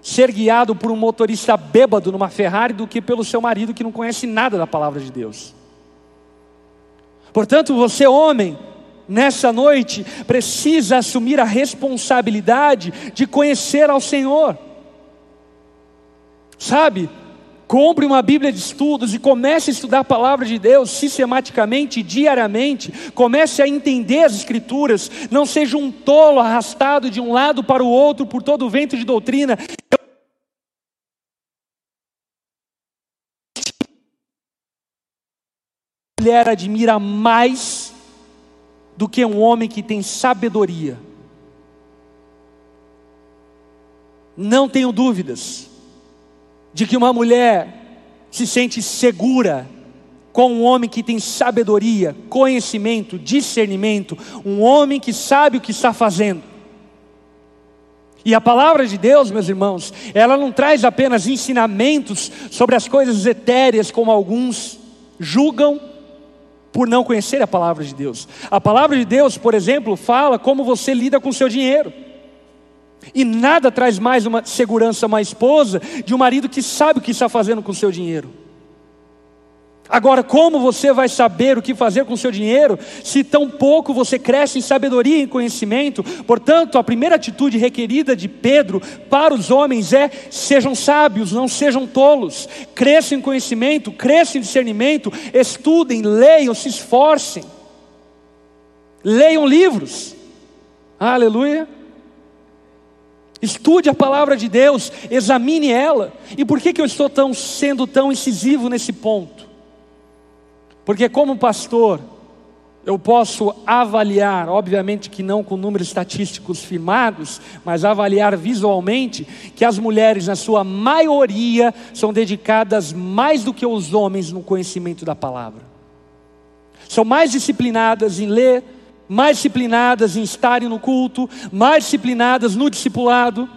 ser 0.00 0.30
guiado 0.32 0.74
por 0.74 0.90
um 0.90 0.96
motorista 0.96 1.56
bêbado 1.56 2.12
numa 2.12 2.28
Ferrari 2.28 2.72
do 2.72 2.86
que 2.86 3.00
pelo 3.00 3.24
seu 3.24 3.40
marido 3.40 3.74
que 3.74 3.84
não 3.84 3.92
conhece 3.92 4.26
nada 4.26 4.56
da 4.56 4.66
palavra 4.66 5.00
de 5.00 5.10
Deus. 5.10 5.54
Portanto, 7.32 7.74
você, 7.74 8.06
homem, 8.06 8.58
nessa 9.08 9.52
noite, 9.52 10.04
precisa 10.26 10.98
assumir 10.98 11.40
a 11.40 11.44
responsabilidade 11.44 12.92
de 13.12 13.26
conhecer 13.26 13.90
ao 13.90 14.00
Senhor. 14.00 14.56
Sabe, 16.58 17.08
compre 17.68 18.06
uma 18.06 18.22
Bíblia 18.22 18.50
de 18.50 18.58
estudos 18.58 19.12
e 19.12 19.18
comece 19.18 19.70
a 19.70 19.72
estudar 19.72 20.00
a 20.00 20.04
palavra 20.04 20.46
de 20.46 20.58
Deus 20.58 20.90
sistematicamente, 20.90 22.02
diariamente. 22.02 22.90
Comece 23.14 23.60
a 23.60 23.68
entender 23.68 24.24
as 24.24 24.34
Escrituras. 24.34 25.10
Não 25.30 25.44
seja 25.44 25.76
um 25.76 25.92
tolo 25.92 26.40
arrastado 26.40 27.10
de 27.10 27.20
um 27.20 27.32
lado 27.32 27.62
para 27.62 27.84
o 27.84 27.88
outro 27.88 28.24
por 28.24 28.42
todo 28.42 28.64
o 28.64 28.70
vento 28.70 28.96
de 28.96 29.04
doutrina. 29.04 29.58
mulher 36.20 36.48
admira 36.48 36.98
mais 36.98 37.94
do 38.96 39.08
que 39.08 39.24
um 39.24 39.40
homem 39.40 39.68
que 39.68 39.82
tem 39.82 40.02
sabedoria. 40.02 40.98
Não 44.36 44.68
tenho 44.68 44.90
dúvidas 44.90 45.67
de 46.78 46.86
que 46.86 46.96
uma 46.96 47.12
mulher 47.12 47.66
se 48.30 48.46
sente 48.46 48.80
segura 48.80 49.68
com 50.32 50.52
um 50.52 50.62
homem 50.62 50.88
que 50.88 51.02
tem 51.02 51.18
sabedoria, 51.18 52.14
conhecimento, 52.28 53.18
discernimento, 53.18 54.16
um 54.44 54.62
homem 54.62 55.00
que 55.00 55.12
sabe 55.12 55.58
o 55.58 55.60
que 55.60 55.72
está 55.72 55.92
fazendo. 55.92 56.40
E 58.24 58.32
a 58.32 58.40
palavra 58.40 58.86
de 58.86 58.96
Deus, 58.96 59.28
meus 59.28 59.48
irmãos, 59.48 59.92
ela 60.14 60.36
não 60.36 60.52
traz 60.52 60.84
apenas 60.84 61.26
ensinamentos 61.26 62.30
sobre 62.48 62.76
as 62.76 62.86
coisas 62.86 63.26
etéreas, 63.26 63.90
como 63.90 64.12
alguns 64.12 64.78
julgam 65.18 65.80
por 66.72 66.86
não 66.86 67.02
conhecer 67.02 67.42
a 67.42 67.46
palavra 67.48 67.82
de 67.82 67.92
Deus. 67.92 68.28
A 68.48 68.60
palavra 68.60 68.96
de 68.96 69.04
Deus, 69.04 69.36
por 69.36 69.52
exemplo, 69.52 69.96
fala 69.96 70.38
como 70.38 70.62
você 70.62 70.94
lida 70.94 71.18
com 71.18 71.30
o 71.30 71.34
seu 71.34 71.48
dinheiro. 71.48 71.92
E 73.14 73.24
nada 73.24 73.70
traz 73.70 73.98
mais 73.98 74.26
uma 74.26 74.44
segurança 74.44 75.06
a 75.06 75.08
uma 75.08 75.22
esposa 75.22 75.80
de 76.04 76.14
um 76.14 76.18
marido 76.18 76.48
que 76.48 76.62
sabe 76.62 76.98
o 76.98 77.02
que 77.02 77.12
está 77.12 77.28
fazendo 77.28 77.62
com 77.62 77.72
o 77.72 77.74
seu 77.74 77.90
dinheiro. 77.90 78.30
Agora, 79.88 80.22
como 80.22 80.60
você 80.60 80.92
vai 80.92 81.08
saber 81.08 81.56
o 81.56 81.62
que 81.62 81.74
fazer 81.74 82.04
com 82.04 82.12
o 82.12 82.18
seu 82.18 82.30
dinheiro 82.30 82.78
se 83.02 83.24
tão 83.24 83.48
pouco 83.48 83.94
você 83.94 84.18
cresce 84.18 84.58
em 84.58 84.62
sabedoria 84.62 85.16
e 85.16 85.22
em 85.22 85.26
conhecimento? 85.26 86.04
Portanto, 86.24 86.76
a 86.76 86.84
primeira 86.84 87.14
atitude 87.14 87.56
requerida 87.56 88.14
de 88.14 88.28
Pedro 88.28 88.82
para 89.08 89.32
os 89.32 89.50
homens 89.50 89.94
é: 89.94 90.10
sejam 90.30 90.74
sábios, 90.74 91.32
não 91.32 91.48
sejam 91.48 91.86
tolos. 91.86 92.46
Cresçam 92.74 93.16
em 93.16 93.22
conhecimento, 93.22 93.90
cresçam 93.90 94.38
em 94.38 94.42
discernimento, 94.42 95.10
estudem, 95.32 96.02
leiam, 96.02 96.52
se 96.52 96.68
esforcem. 96.68 97.44
Leiam 99.02 99.46
livros. 99.46 100.14
Aleluia. 101.00 101.66
Estude 103.40 103.88
a 103.88 103.94
palavra 103.94 104.36
de 104.36 104.48
Deus, 104.48 104.90
examine 105.10 105.70
ela. 105.70 106.12
E 106.36 106.44
por 106.44 106.60
que, 106.60 106.72
que 106.72 106.80
eu 106.80 106.86
estou 106.86 107.08
tão, 107.08 107.32
sendo 107.32 107.86
tão 107.86 108.10
incisivo 108.10 108.68
nesse 108.68 108.92
ponto? 108.92 109.46
Porque, 110.84 111.08
como 111.08 111.36
pastor, 111.36 112.00
eu 112.84 112.98
posso 112.98 113.54
avaliar, 113.66 114.48
obviamente 114.48 115.10
que 115.10 115.22
não 115.22 115.44
com 115.44 115.58
números 115.58 115.88
estatísticos 115.88 116.64
firmados, 116.64 117.40
mas 117.62 117.84
avaliar 117.84 118.34
visualmente 118.36 119.26
que 119.54 119.64
as 119.64 119.78
mulheres, 119.78 120.26
na 120.26 120.34
sua 120.34 120.64
maioria, 120.64 121.74
são 121.92 122.12
dedicadas 122.12 122.92
mais 122.92 123.44
do 123.44 123.52
que 123.52 123.66
os 123.66 123.92
homens 123.92 124.32
no 124.32 124.42
conhecimento 124.42 125.04
da 125.04 125.14
palavra. 125.14 125.62
São 126.88 127.04
mais 127.04 127.30
disciplinadas 127.30 128.18
em 128.18 128.26
ler, 128.26 128.64
mais 129.08 129.36
disciplinadas 129.38 130.16
em 130.16 130.22
estarem 130.22 130.68
no 130.68 130.78
culto, 130.78 131.28
mais 131.50 131.84
disciplinadas 131.84 132.54
no 132.54 132.68
discipulado. 132.68 133.48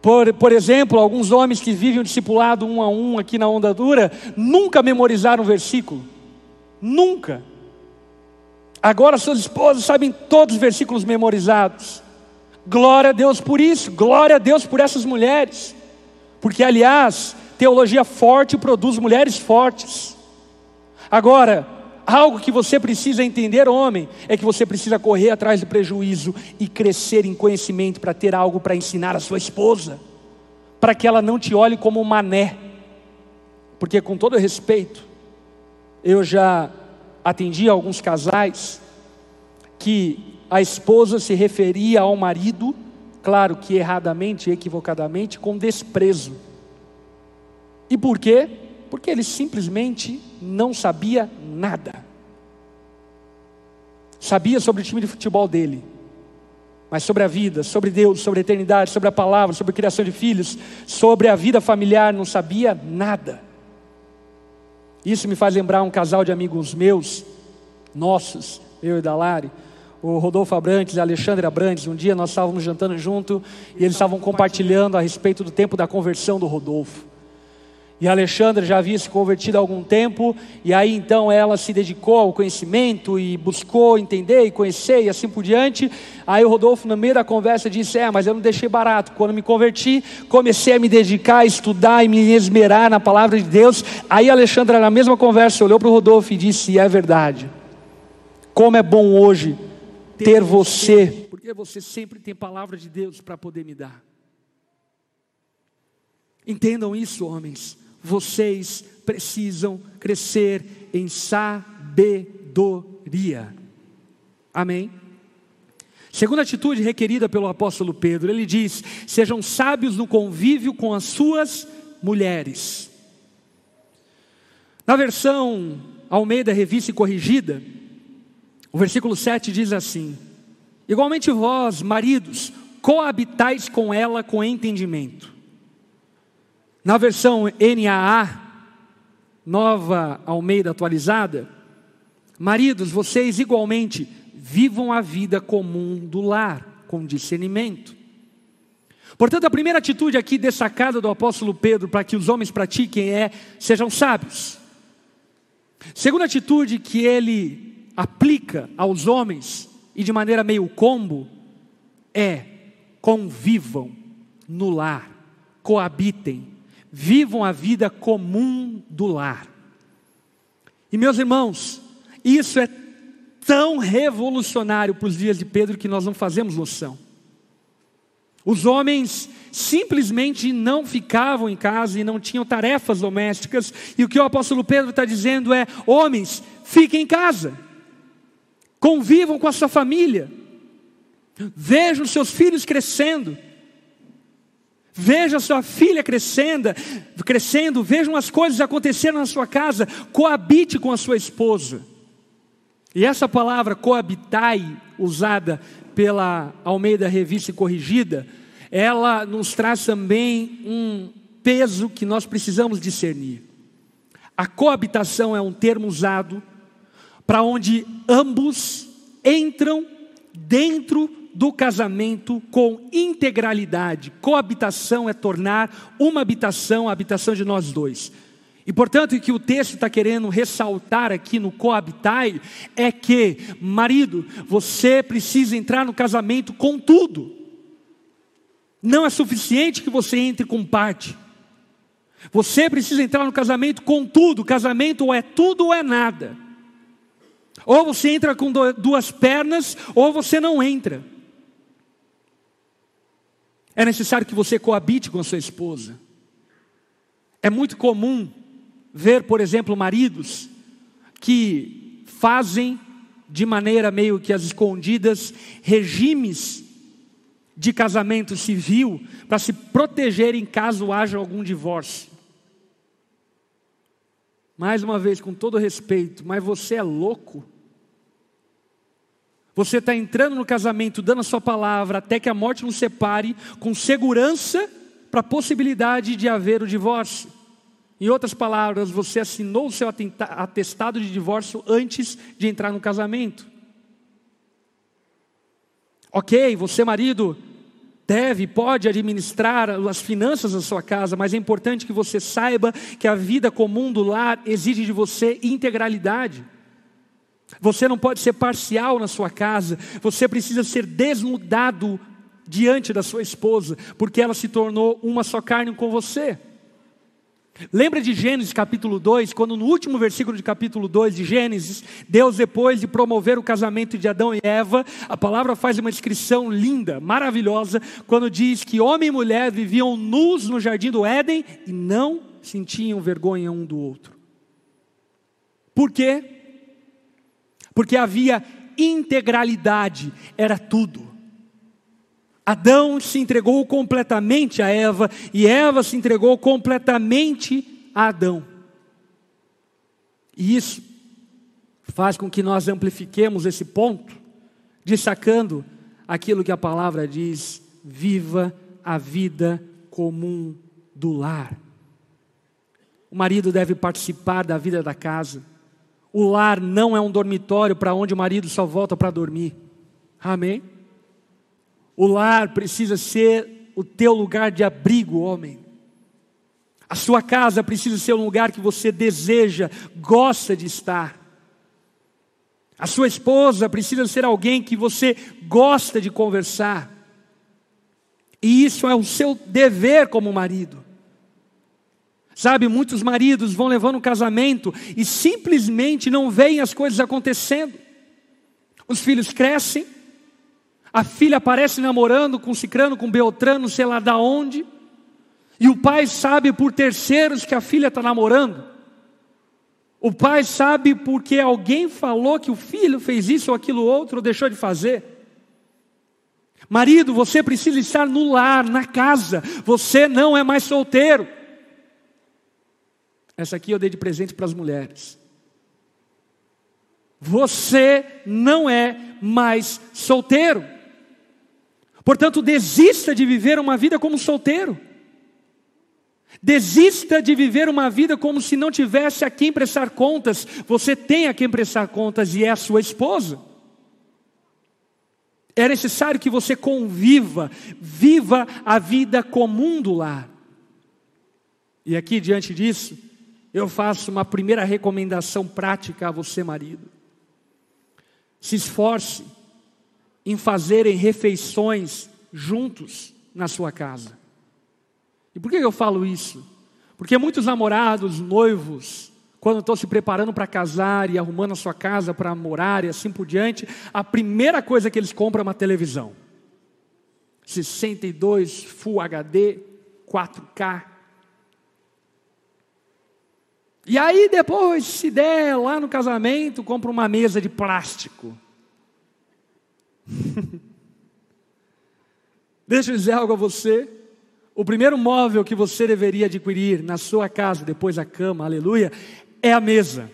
Por, 0.00 0.32
por 0.34 0.50
exemplo, 0.50 0.98
alguns 0.98 1.30
homens 1.30 1.60
que 1.60 1.72
vivem 1.72 2.00
o 2.00 2.04
discipulado 2.04 2.66
um 2.66 2.82
a 2.82 2.88
um 2.88 3.18
aqui 3.18 3.38
na 3.38 3.46
onda 3.46 3.72
dura, 3.72 4.10
nunca 4.36 4.82
memorizaram 4.82 5.44
um 5.44 5.46
versículo. 5.46 6.02
Nunca. 6.80 7.42
Agora 8.82 9.16
suas 9.16 9.38
esposas 9.38 9.84
sabem 9.84 10.10
todos 10.10 10.56
os 10.56 10.60
versículos 10.60 11.04
memorizados. 11.04 12.02
Glória 12.66 13.10
a 13.10 13.12
Deus 13.12 13.40
por 13.40 13.60
isso, 13.60 13.92
glória 13.92 14.36
a 14.36 14.38
Deus 14.38 14.66
por 14.66 14.80
essas 14.80 15.04
mulheres. 15.04 15.74
Porque, 16.40 16.64
aliás, 16.64 17.36
teologia 17.56 18.02
forte 18.02 18.56
produz 18.56 18.98
mulheres 18.98 19.38
fortes. 19.38 20.16
Agora, 21.08 21.64
algo 22.06 22.40
que 22.40 22.50
você 22.50 22.78
precisa 22.80 23.22
entender, 23.22 23.68
homem, 23.68 24.08
é 24.28 24.36
que 24.36 24.44
você 24.44 24.66
precisa 24.66 24.98
correr 24.98 25.30
atrás 25.30 25.60
do 25.60 25.66
prejuízo 25.66 26.34
e 26.58 26.68
crescer 26.68 27.24
em 27.24 27.34
conhecimento 27.34 28.00
para 28.00 28.12
ter 28.12 28.34
algo 28.34 28.60
para 28.60 28.74
ensinar 28.74 29.16
a 29.16 29.20
sua 29.20 29.38
esposa, 29.38 29.98
para 30.80 30.94
que 30.94 31.06
ela 31.06 31.22
não 31.22 31.38
te 31.38 31.54
olhe 31.54 31.76
como 31.76 32.00
um 32.00 32.04
mané. 32.04 32.56
Porque, 33.78 34.00
com 34.00 34.16
todo 34.16 34.36
respeito, 34.36 35.04
eu 36.04 36.22
já 36.22 36.70
atendi 37.24 37.68
alguns 37.68 38.00
casais 38.00 38.80
que 39.78 40.36
a 40.50 40.60
esposa 40.60 41.18
se 41.18 41.34
referia 41.34 42.02
ao 42.02 42.14
marido, 42.16 42.74
claro 43.22 43.56
que 43.56 43.74
erradamente, 43.74 44.50
equivocadamente, 44.50 45.38
com 45.38 45.56
desprezo. 45.56 46.36
E 47.88 47.96
por 47.96 48.18
quê? 48.18 48.48
Porque 48.90 49.10
ele 49.10 49.22
simplesmente 49.22 50.20
não 50.42 50.74
sabia 50.74 51.30
nada. 51.42 51.94
Sabia 54.18 54.60
sobre 54.60 54.82
o 54.82 54.84
time 54.84 55.00
de 55.00 55.06
futebol 55.06 55.48
dele, 55.48 55.82
mas 56.90 57.02
sobre 57.02 57.22
a 57.22 57.28
vida, 57.28 57.62
sobre 57.62 57.90
Deus, 57.90 58.20
sobre 58.20 58.40
a 58.40 58.42
eternidade, 58.42 58.90
sobre 58.90 59.08
a 59.08 59.12
palavra, 59.12 59.54
sobre 59.54 59.72
a 59.72 59.74
criação 59.74 60.04
de 60.04 60.12
filhos, 60.12 60.58
sobre 60.86 61.28
a 61.28 61.34
vida 61.34 61.60
familiar, 61.60 62.12
não 62.12 62.24
sabia 62.24 62.78
nada. 62.84 63.40
Isso 65.04 65.26
me 65.26 65.34
faz 65.34 65.54
lembrar 65.54 65.82
um 65.82 65.90
casal 65.90 66.24
de 66.24 66.30
amigos 66.30 66.74
meus, 66.74 67.24
nossos, 67.94 68.60
eu 68.82 68.98
e 68.98 69.02
Dalari, 69.02 69.50
o 70.00 70.18
Rodolfo 70.18 70.54
Abrantes 70.54 70.96
e 70.96 71.00
a 71.00 71.02
Alexandre 71.02 71.46
Abrantes. 71.46 71.86
Um 71.86 71.94
dia 71.94 72.14
nós 72.14 72.30
estávamos 72.30 72.62
jantando 72.62 72.96
junto 72.98 73.42
e 73.76 73.82
eles 73.82 73.94
estavam 73.94 74.20
compartilhando 74.20 74.96
a 74.96 75.00
respeito 75.00 75.42
do 75.42 75.50
tempo 75.50 75.76
da 75.76 75.86
conversão 75.86 76.38
do 76.38 76.46
Rodolfo. 76.46 77.11
E 78.02 78.08
Alexandra 78.08 78.66
já 78.66 78.78
havia 78.78 78.98
se 78.98 79.08
convertido 79.08 79.56
há 79.56 79.60
algum 79.60 79.80
tempo, 79.80 80.34
e 80.64 80.74
aí 80.74 80.92
então 80.92 81.30
ela 81.30 81.56
se 81.56 81.72
dedicou 81.72 82.18
ao 82.18 82.32
conhecimento 82.32 83.16
e 83.16 83.36
buscou 83.36 83.96
entender 83.96 84.42
e 84.42 84.50
conhecer 84.50 85.04
e 85.04 85.08
assim 85.08 85.28
por 85.28 85.44
diante. 85.44 85.88
Aí 86.26 86.44
o 86.44 86.48
Rodolfo, 86.48 86.88
no 86.88 86.96
meio 86.96 87.14
da 87.14 87.22
conversa, 87.22 87.70
disse: 87.70 88.00
É, 88.00 88.10
mas 88.10 88.26
eu 88.26 88.34
não 88.34 88.40
deixei 88.40 88.68
barato. 88.68 89.12
Quando 89.12 89.32
me 89.32 89.40
converti, 89.40 90.02
comecei 90.28 90.74
a 90.74 90.80
me 90.80 90.88
dedicar, 90.88 91.38
a 91.38 91.46
estudar 91.46 92.04
e 92.04 92.08
me 92.08 92.18
esmerar 92.32 92.90
na 92.90 92.98
palavra 92.98 93.40
de 93.40 93.48
Deus. 93.48 93.84
Aí 94.10 94.28
Alexandra, 94.28 94.80
na 94.80 94.90
mesma 94.90 95.16
conversa, 95.16 95.64
olhou 95.64 95.78
para 95.78 95.86
o 95.86 95.92
Rodolfo 95.92 96.32
e 96.32 96.36
disse: 96.36 96.80
É 96.80 96.88
verdade. 96.88 97.48
Como 98.52 98.76
é 98.76 98.82
bom 98.82 99.14
hoje 99.14 99.56
ter 100.18 100.42
você, 100.42 101.28
porque 101.30 101.54
você 101.54 101.80
sempre 101.80 102.18
tem 102.18 102.34
palavra 102.34 102.76
de 102.76 102.88
Deus 102.88 103.20
para 103.20 103.38
poder 103.38 103.64
me 103.64 103.76
dar. 103.76 104.02
Entendam 106.44 106.96
isso, 106.96 107.24
homens 107.24 107.80
vocês 108.02 108.84
precisam 109.06 109.80
crescer 110.00 110.88
em 110.92 111.08
sabedoria. 111.08 111.62
Amém? 114.52 114.90
Segunda 116.12 116.42
atitude 116.42 116.82
requerida 116.82 117.28
pelo 117.28 117.48
apóstolo 117.48 117.94
Pedro, 117.94 118.30
ele 118.30 118.44
diz: 118.44 118.84
sejam 119.06 119.40
sábios 119.40 119.96
no 119.96 120.06
convívio 120.06 120.74
com 120.74 120.92
as 120.92 121.04
suas 121.04 121.66
mulheres. 122.02 122.90
Na 124.86 124.94
versão 124.94 125.80
Almeida 126.10 126.52
Revista 126.52 126.90
e 126.90 126.94
Corrigida, 126.94 127.62
o 128.70 128.76
versículo 128.78 129.16
7 129.16 129.50
diz 129.50 129.72
assim: 129.72 130.18
Igualmente 130.86 131.30
vós, 131.30 131.80
maridos, 131.80 132.52
coabitais 132.82 133.70
com 133.70 133.94
ela 133.94 134.22
com 134.22 134.44
entendimento. 134.44 135.31
Na 136.84 136.98
versão 136.98 137.44
NAA, 137.44 138.40
nova 139.46 140.20
Almeida 140.26 140.72
atualizada, 140.72 141.48
maridos, 142.38 142.90
vocês 142.90 143.38
igualmente 143.38 144.08
vivam 144.34 144.92
a 144.92 145.00
vida 145.00 145.40
comum 145.40 145.98
do 145.98 146.20
lar, 146.20 146.84
com 146.88 147.06
discernimento. 147.06 147.96
Portanto, 149.16 149.44
a 149.44 149.50
primeira 149.50 149.78
atitude 149.78 150.16
aqui 150.16 150.36
destacada 150.36 151.00
do 151.00 151.08
apóstolo 151.08 151.54
Pedro 151.54 151.88
para 151.88 152.02
que 152.02 152.16
os 152.16 152.28
homens 152.28 152.50
pratiquem 152.50 153.10
é: 153.10 153.30
sejam 153.60 153.88
sábios. 153.88 154.58
Segunda 155.94 156.24
atitude 156.24 156.78
que 156.78 157.04
ele 157.04 157.88
aplica 157.96 158.68
aos 158.76 159.06
homens, 159.06 159.68
e 159.94 160.02
de 160.02 160.12
maneira 160.12 160.42
meio 160.42 160.68
combo, 160.68 161.28
é: 162.12 162.44
convivam 163.00 163.92
no 164.48 164.70
lar, 164.70 165.10
coabitem, 165.62 166.51
vivam 166.92 167.42
a 167.42 167.50
vida 167.50 167.88
comum 167.88 168.82
do 168.90 169.06
lar. 169.06 169.46
E 170.92 170.98
meus 170.98 171.18
irmãos, 171.18 171.80
isso 172.22 172.60
é 172.60 172.68
tão 173.46 173.78
revolucionário 173.78 174.94
para 174.94 175.08
os 175.08 175.16
dias 175.16 175.38
de 175.38 175.46
Pedro 175.46 175.78
que 175.78 175.88
nós 175.88 176.04
não 176.04 176.12
fazemos 176.12 176.54
noção. 176.54 176.98
Os 178.44 178.66
homens 178.66 179.30
simplesmente 179.50 180.52
não 180.52 180.84
ficavam 180.84 181.48
em 181.48 181.56
casa 181.56 181.98
e 181.98 182.04
não 182.04 182.20
tinham 182.20 182.44
tarefas 182.44 183.00
domésticas, 183.00 183.72
e 183.96 184.04
o 184.04 184.08
que 184.08 184.18
o 184.18 184.24
apóstolo 184.24 184.62
Pedro 184.62 184.90
está 184.90 185.04
dizendo 185.04 185.54
é: 185.54 185.66
homens, 185.86 186.42
fiquem 186.64 187.02
em 187.02 187.06
casa, 187.06 187.56
convivam 188.78 189.38
com 189.38 189.46
a 189.46 189.52
sua 189.52 189.68
família, 189.68 190.30
vejam 191.56 192.04
seus 192.04 192.30
filhos 192.30 192.64
crescendo, 192.64 193.38
Veja 194.94 195.40
sua 195.40 195.62
filha 195.62 196.02
crescendo, 196.02 196.68
crescendo, 197.24 197.82
vejam 197.82 198.14
as 198.14 198.28
coisas 198.28 198.60
acontecendo 198.60 199.18
na 199.18 199.26
sua 199.26 199.46
casa, 199.46 199.86
coabite 200.12 200.78
com 200.78 200.92
a 200.92 200.96
sua 200.96 201.16
esposa. 201.16 201.82
E 202.94 203.06
essa 203.06 203.26
palavra 203.26 203.74
coabitai, 203.74 204.76
usada 204.98 205.58
pela 205.94 206.52
Almeida 206.62 207.08
Revista 207.08 207.52
Corrigida, 207.52 208.26
ela 208.70 209.24
nos 209.24 209.54
traz 209.54 209.84
também 209.84 210.60
um 210.66 211.10
peso 211.42 211.88
que 211.88 212.04
nós 212.04 212.26
precisamos 212.26 212.78
discernir. 212.78 213.42
A 214.36 214.46
coabitação 214.46 215.34
é 215.34 215.40
um 215.40 215.52
termo 215.52 215.86
usado 215.86 216.42
para 217.26 217.42
onde 217.42 217.86
ambos 218.08 218.88
entram 219.24 219.86
dentro 220.34 221.21
do 221.34 221.52
casamento 221.52 222.42
com 222.50 222.88
integralidade. 222.92 224.12
Coabitação 224.20 225.08
é 225.08 225.12
tornar 225.12 225.94
uma 225.98 226.20
habitação 226.20 226.88
a 226.88 226.92
habitação 226.92 227.34
de 227.34 227.44
nós 227.44 227.72
dois. 227.72 228.12
E 228.66 228.72
portanto, 228.72 229.16
o 229.16 229.20
que 229.20 229.32
o 229.32 229.40
texto 229.40 229.74
está 229.74 229.90
querendo 229.90 230.28
ressaltar 230.28 231.10
aqui 231.10 231.38
no 231.38 231.50
coabitai 231.50 232.40
é 232.76 232.92
que, 232.92 233.38
marido, 233.60 234.24
você 234.46 235.02
precisa 235.02 235.56
entrar 235.56 235.84
no 235.84 235.92
casamento 235.92 236.52
com 236.52 236.78
tudo. 236.78 237.34
Não 238.80 239.04
é 239.04 239.10
suficiente 239.10 239.82
que 239.82 239.90
você 239.90 240.16
entre 240.16 240.46
com 240.46 240.64
parte. 240.64 241.16
Você 242.32 242.70
precisa 242.70 243.02
entrar 243.02 243.24
no 243.24 243.32
casamento 243.32 243.82
com 243.82 244.06
tudo. 244.06 244.44
Casamento 244.44 245.06
ou 245.06 245.14
é 245.14 245.22
tudo 245.22 245.66
ou 245.66 245.74
é 245.74 245.82
nada. 245.82 246.36
Ou 247.66 247.84
você 247.84 248.10
entra 248.10 248.34
com 248.34 248.52
duas 248.52 249.10
pernas, 249.10 249.76
ou 249.94 250.12
você 250.12 250.40
não 250.40 250.62
entra. 250.62 251.02
É 253.74 253.84
necessário 253.84 254.26
que 254.26 254.34
você 254.34 254.58
coabite 254.58 255.10
com 255.10 255.18
a 255.18 255.24
sua 255.24 255.38
esposa. 255.38 255.98
É 257.42 257.48
muito 257.48 257.76
comum 257.76 258.30
ver, 258.92 259.24
por 259.24 259.40
exemplo, 259.40 259.76
maridos 259.76 260.48
que 261.20 262.02
fazem 262.06 262.78
de 263.28 263.46
maneira 263.46 263.90
meio 263.90 264.20
que 264.20 264.32
as 264.32 264.42
escondidas 264.42 265.32
regimes 265.62 266.62
de 267.56 267.72
casamento 267.72 268.36
civil 268.36 269.02
para 269.28 269.38
se 269.38 269.52
protegerem 269.52 270.44
caso 270.44 270.92
haja 270.92 271.16
algum 271.16 271.42
divórcio. 271.42 272.10
Mais 274.56 274.82
uma 274.82 274.98
vez, 274.98 275.20
com 275.20 275.32
todo 275.32 275.58
respeito, 275.58 276.22
mas 276.26 276.44
você 276.44 276.76
é 276.76 276.82
louco? 276.82 277.44
Você 279.54 279.78
está 279.78 279.94
entrando 279.94 280.34
no 280.34 280.46
casamento, 280.46 281.02
dando 281.02 281.20
a 281.20 281.24
sua 281.24 281.40
palavra, 281.40 281.98
até 281.98 282.18
que 282.18 282.28
a 282.28 282.34
morte 282.34 282.64
nos 282.64 282.76
separe, 282.76 283.36
com 283.60 283.74
segurança 283.74 284.68
para 285.10 285.20
a 285.20 285.24
possibilidade 285.24 286.16
de 286.16 286.28
haver 286.28 286.62
o 286.62 286.66
divórcio. 286.66 287.28
Em 288.00 288.08
outras 288.08 288.32
palavras, 288.32 288.90
você 288.90 289.20
assinou 289.20 289.66
o 289.66 289.72
seu 289.72 289.88
atestado 289.88 291.00
de 291.00 291.12
divórcio 291.12 291.62
antes 291.68 292.18
de 292.38 292.48
entrar 292.48 292.72
no 292.72 292.80
casamento. 292.80 293.46
Ok, 296.10 296.56
você, 296.56 296.84
marido, 296.84 297.36
deve, 298.06 298.46
pode 298.46 298.88
administrar 298.88 299.70
as 299.70 300.00
finanças 300.00 300.52
da 300.52 300.60
sua 300.60 300.82
casa, 300.82 301.14
mas 301.14 301.32
é 301.32 301.36
importante 301.36 301.86
que 301.86 301.92
você 301.92 302.18
saiba 302.18 302.72
que 302.72 303.06
a 303.06 303.14
vida 303.14 303.50
comum 303.50 303.92
do 303.92 304.02
lar 304.02 304.42
exige 304.44 304.84
de 304.84 304.92
você 304.92 305.38
integralidade. 305.42 306.44
Você 307.60 307.86
não 307.86 307.98
pode 307.98 308.20
ser 308.20 308.32
parcial 308.32 308.98
na 308.98 309.08
sua 309.08 309.30
casa, 309.30 309.78
você 310.00 310.26
precisa 310.26 310.64
ser 310.64 310.86
desnudado 310.86 311.98
diante 312.46 312.92
da 312.92 313.02
sua 313.02 313.22
esposa, 313.22 313.76
porque 313.96 314.20
ela 314.20 314.34
se 314.34 314.48
tornou 314.48 314.98
uma 315.02 315.22
só 315.22 315.40
carne 315.40 315.74
com 315.74 315.90
você. 315.90 316.38
Lembra 317.72 318.00
de 318.00 318.14
Gênesis 318.14 318.52
capítulo 318.52 318.98
2, 318.98 319.32
quando 319.34 319.56
no 319.56 319.66
último 319.66 319.98
versículo 319.98 320.36
de 320.36 320.42
capítulo 320.42 320.88
2 320.88 321.14
de 321.14 321.24
Gênesis, 321.24 321.84
Deus, 322.08 322.36
depois 322.36 322.80
de 322.80 322.86
promover 322.86 323.38
o 323.38 323.42
casamento 323.42 323.98
de 323.98 324.08
Adão 324.08 324.34
e 324.34 324.40
Eva, 324.42 324.84
a 325.06 325.16
palavra 325.16 325.54
faz 325.54 325.78
uma 325.78 325.90
descrição 325.90 326.50
linda, 326.50 326.98
maravilhosa, 326.98 327.80
quando 328.06 328.30
diz 328.30 328.64
que 328.64 328.80
homem 328.80 329.08
e 329.08 329.12
mulher 329.12 329.52
viviam 329.52 329.96
nus 329.96 330.48
no 330.48 330.58
jardim 330.58 330.90
do 330.90 331.04
Éden 331.04 331.44
e 331.66 331.72
não 331.72 332.22
sentiam 332.40 333.00
vergonha 333.00 333.52
um 333.52 333.66
do 333.66 333.76
outro. 333.76 334.14
Por 335.74 335.90
quê? 335.90 336.41
Porque 337.74 337.96
havia 337.96 338.42
integralidade, 338.76 340.12
era 340.36 340.58
tudo. 340.58 341.10
Adão 342.44 342.98
se 342.98 343.18
entregou 343.18 343.64
completamente 343.64 344.60
a 344.62 344.68
Eva 344.68 345.08
e 345.32 345.46
Eva 345.46 345.82
se 345.82 345.96
entregou 345.96 346.36
completamente 346.36 347.90
a 347.94 348.08
Adão. 348.08 348.44
E 350.36 350.56
isso 350.56 350.82
faz 351.84 352.16
com 352.16 352.28
que 352.28 352.42
nós 352.42 352.68
amplifiquemos 352.68 353.46
esse 353.46 353.64
ponto, 353.64 354.16
destacando 354.84 355.64
aquilo 356.08 356.42
que 356.42 356.50
a 356.50 356.56
palavra 356.56 357.06
diz: 357.06 357.62
viva 357.84 358.52
a 358.82 358.98
vida 358.98 359.62
comum 359.90 360.56
do 360.94 361.12
lar. 361.12 361.56
O 363.10 363.16
marido 363.16 363.52
deve 363.52 363.74
participar 363.74 364.44
da 364.44 364.56
vida 364.56 364.82
da 364.82 364.94
casa. 364.94 365.44
O 366.12 366.28
lar 366.28 366.60
não 366.60 366.96
é 366.96 367.00
um 367.00 367.10
dormitório 367.10 367.74
para 367.74 367.94
onde 367.94 368.12
o 368.12 368.16
marido 368.16 368.48
só 368.48 368.66
volta 368.66 368.96
para 368.96 369.10
dormir. 369.10 369.54
Amém? 370.20 370.62
O 371.96 372.06
lar 372.06 372.52
precisa 372.52 372.96
ser 372.96 373.72
o 373.74 373.82
teu 373.82 374.12
lugar 374.12 374.50
de 374.50 374.62
abrigo, 374.62 375.20
homem. 375.20 375.58
A 376.88 376.94
sua 376.94 377.22
casa 377.22 377.64
precisa 377.64 377.96
ser 377.96 378.12
um 378.12 378.24
lugar 378.24 378.52
que 378.52 378.60
você 378.60 378.92
deseja, 378.92 379.70
gosta 379.96 380.54
de 380.54 380.66
estar. 380.66 381.18
A 382.78 382.86
sua 382.86 383.06
esposa 383.06 383.68
precisa 383.68 384.06
ser 384.06 384.24
alguém 384.24 384.62
que 384.62 384.76
você 384.76 385.16
gosta 385.46 386.00
de 386.00 386.10
conversar. 386.10 386.90
E 388.42 388.64
isso 388.64 388.88
é 388.88 388.94
o 388.94 389.04
seu 389.04 389.34
dever 389.46 390.08
como 390.08 390.32
marido. 390.32 390.84
Sabe, 392.34 392.66
muitos 392.68 393.02
maridos 393.02 393.52
vão 393.52 393.66
levando 393.66 393.96
um 393.96 394.00
casamento 394.00 394.72
e 394.96 395.04
simplesmente 395.04 396.10
não 396.10 396.30
veem 396.30 396.60
as 396.60 396.72
coisas 396.72 396.98
acontecendo. 396.98 397.74
Os 398.88 399.00
filhos 399.00 399.32
crescem, 399.32 399.86
a 400.92 401.04
filha 401.04 401.38
aparece 401.38 401.80
namorando 401.80 402.38
com 402.38 402.54
Cicrano, 402.54 402.96
com 402.96 403.10
Beltrano, 403.10 403.68
sei 403.68 403.84
lá 403.84 403.98
da 403.98 404.16
onde, 404.16 404.66
e 405.58 405.68
o 405.68 405.76
pai 405.76 406.06
sabe 406.06 406.52
por 406.52 406.72
terceiros 406.72 407.44
que 407.44 407.54
a 407.54 407.60
filha 407.60 407.88
está 407.88 408.02
namorando. 408.02 408.64
O 410.00 410.10
pai 410.10 410.42
sabe 410.42 410.94
porque 410.94 411.38
alguém 411.38 411.88
falou 411.88 412.40
que 412.40 412.50
o 412.50 412.56
filho 412.56 412.98
fez 412.98 413.28
isso 413.28 413.52
ou 413.52 413.54
aquilo 413.54 413.84
outro 413.84 414.16
ou 414.16 414.22
deixou 414.22 414.48
de 414.48 414.56
fazer. 414.56 415.04
Marido, 416.68 417.14
você 417.14 417.42
precisa 417.42 417.78
estar 417.78 418.08
no 418.08 418.32
lar, 418.32 418.64
na 418.68 418.84
casa. 418.84 419.42
Você 419.64 420.08
não 420.08 420.36
é 420.36 420.42
mais 420.42 420.64
solteiro. 420.64 421.28
Essa 423.42 423.56
aqui 423.56 423.72
eu 423.72 423.78
dei 423.78 423.90
de 423.90 423.96
presente 423.96 424.32
para 424.32 424.46
as 424.46 424.54
mulheres. 424.54 425.18
Você 427.20 428.04
não 428.24 428.70
é 428.70 429.16
mais 429.20 429.80
solteiro. 429.92 430.64
Portanto, 432.04 432.40
desista 432.40 433.12
de 433.14 433.26
viver 433.26 433.58
uma 433.58 433.76
vida 433.76 433.98
como 433.98 434.16
solteiro. 434.16 434.78
Desista 436.40 437.20
de 437.20 437.34
viver 437.34 437.68
uma 437.68 437.90
vida 437.90 438.16
como 438.16 438.40
se 438.40 438.56
não 438.56 438.70
tivesse 438.70 439.24
a 439.24 439.30
quem 439.30 439.52
prestar 439.52 439.90
contas. 439.90 440.46
Você 440.68 440.94
tem 440.94 441.26
a 441.26 441.34
quem 441.34 441.48
prestar 441.48 441.88
contas 441.88 442.36
e 442.36 442.44
é 442.44 442.50
a 442.50 442.56
sua 442.56 442.80
esposa. 442.80 443.40
É 445.56 445.68
necessário 445.68 446.20
que 446.20 446.30
você 446.30 446.54
conviva, 446.54 447.50
viva 447.80 448.46
a 448.64 448.78
vida 448.78 449.20
comum 449.20 449.82
do 449.82 449.94
lar. 449.94 450.28
E 451.84 451.96
aqui, 451.96 452.20
diante 452.20 452.54
disso, 452.54 453.11
eu 453.52 453.68
faço 453.68 454.10
uma 454.10 454.24
primeira 454.24 454.64
recomendação 454.64 455.46
prática 455.46 456.08
a 456.08 456.10
você, 456.10 456.42
marido. 456.42 456.88
Se 458.40 458.56
esforce 458.56 459.24
em 460.24 460.36
fazerem 460.36 460.96
refeições 460.96 462.08
juntos 462.32 463.14
na 463.34 463.48
sua 463.48 463.70
casa. 463.70 464.18
E 465.34 465.40
por 465.40 465.50
que 465.50 465.56
eu 465.56 465.72
falo 465.72 466.06
isso? 466.06 466.44
Porque 466.96 467.18
muitos 467.18 467.46
namorados, 467.46 468.20
noivos, 468.20 469.12
quando 469.40 469.58
estão 469.58 469.74
se 469.74 469.86
preparando 469.86 470.32
para 470.32 470.46
casar 470.46 471.10
e 471.10 471.18
arrumando 471.18 471.52
a 471.52 471.56
sua 471.56 471.74
casa 471.74 472.14
para 472.14 472.34
morar 472.34 472.84
e 472.84 472.88
assim 472.88 473.10
por 473.10 473.26
diante, 473.26 473.66
a 473.92 474.04
primeira 474.04 474.62
coisa 474.62 474.90
que 474.90 474.98
eles 474.98 475.12
compram 475.12 475.40
é 475.40 475.42
uma 475.42 475.54
televisão. 475.54 476.12
62 477.44 478.64
Full 478.64 479.00
HD, 479.00 479.58
4K. 480.08 480.91
E 483.86 483.98
aí 483.98 484.28
depois, 484.28 484.84
se 484.84 485.10
der 485.10 485.56
lá 485.56 485.80
no 485.80 485.88
casamento, 485.88 486.62
compra 486.62 486.90
uma 486.90 487.08
mesa 487.08 487.40
de 487.40 487.48
plástico. 487.48 488.36
Deixa 492.66 492.92
eu 492.92 492.96
dizer 492.96 493.12
algo 493.12 493.32
a 493.32 493.36
você. 493.36 493.88
O 494.54 494.64
primeiro 494.64 494.96
móvel 494.96 495.42
que 495.42 495.54
você 495.54 495.86
deveria 495.86 496.26
adquirir 496.26 496.82
na 496.82 496.96
sua 496.98 497.28
casa, 497.28 497.64
depois 497.64 497.96
da 497.96 498.04
cama, 498.04 498.44
aleluia, 498.44 498.92
é 499.40 499.52
a 499.52 499.60
mesa. 499.60 500.10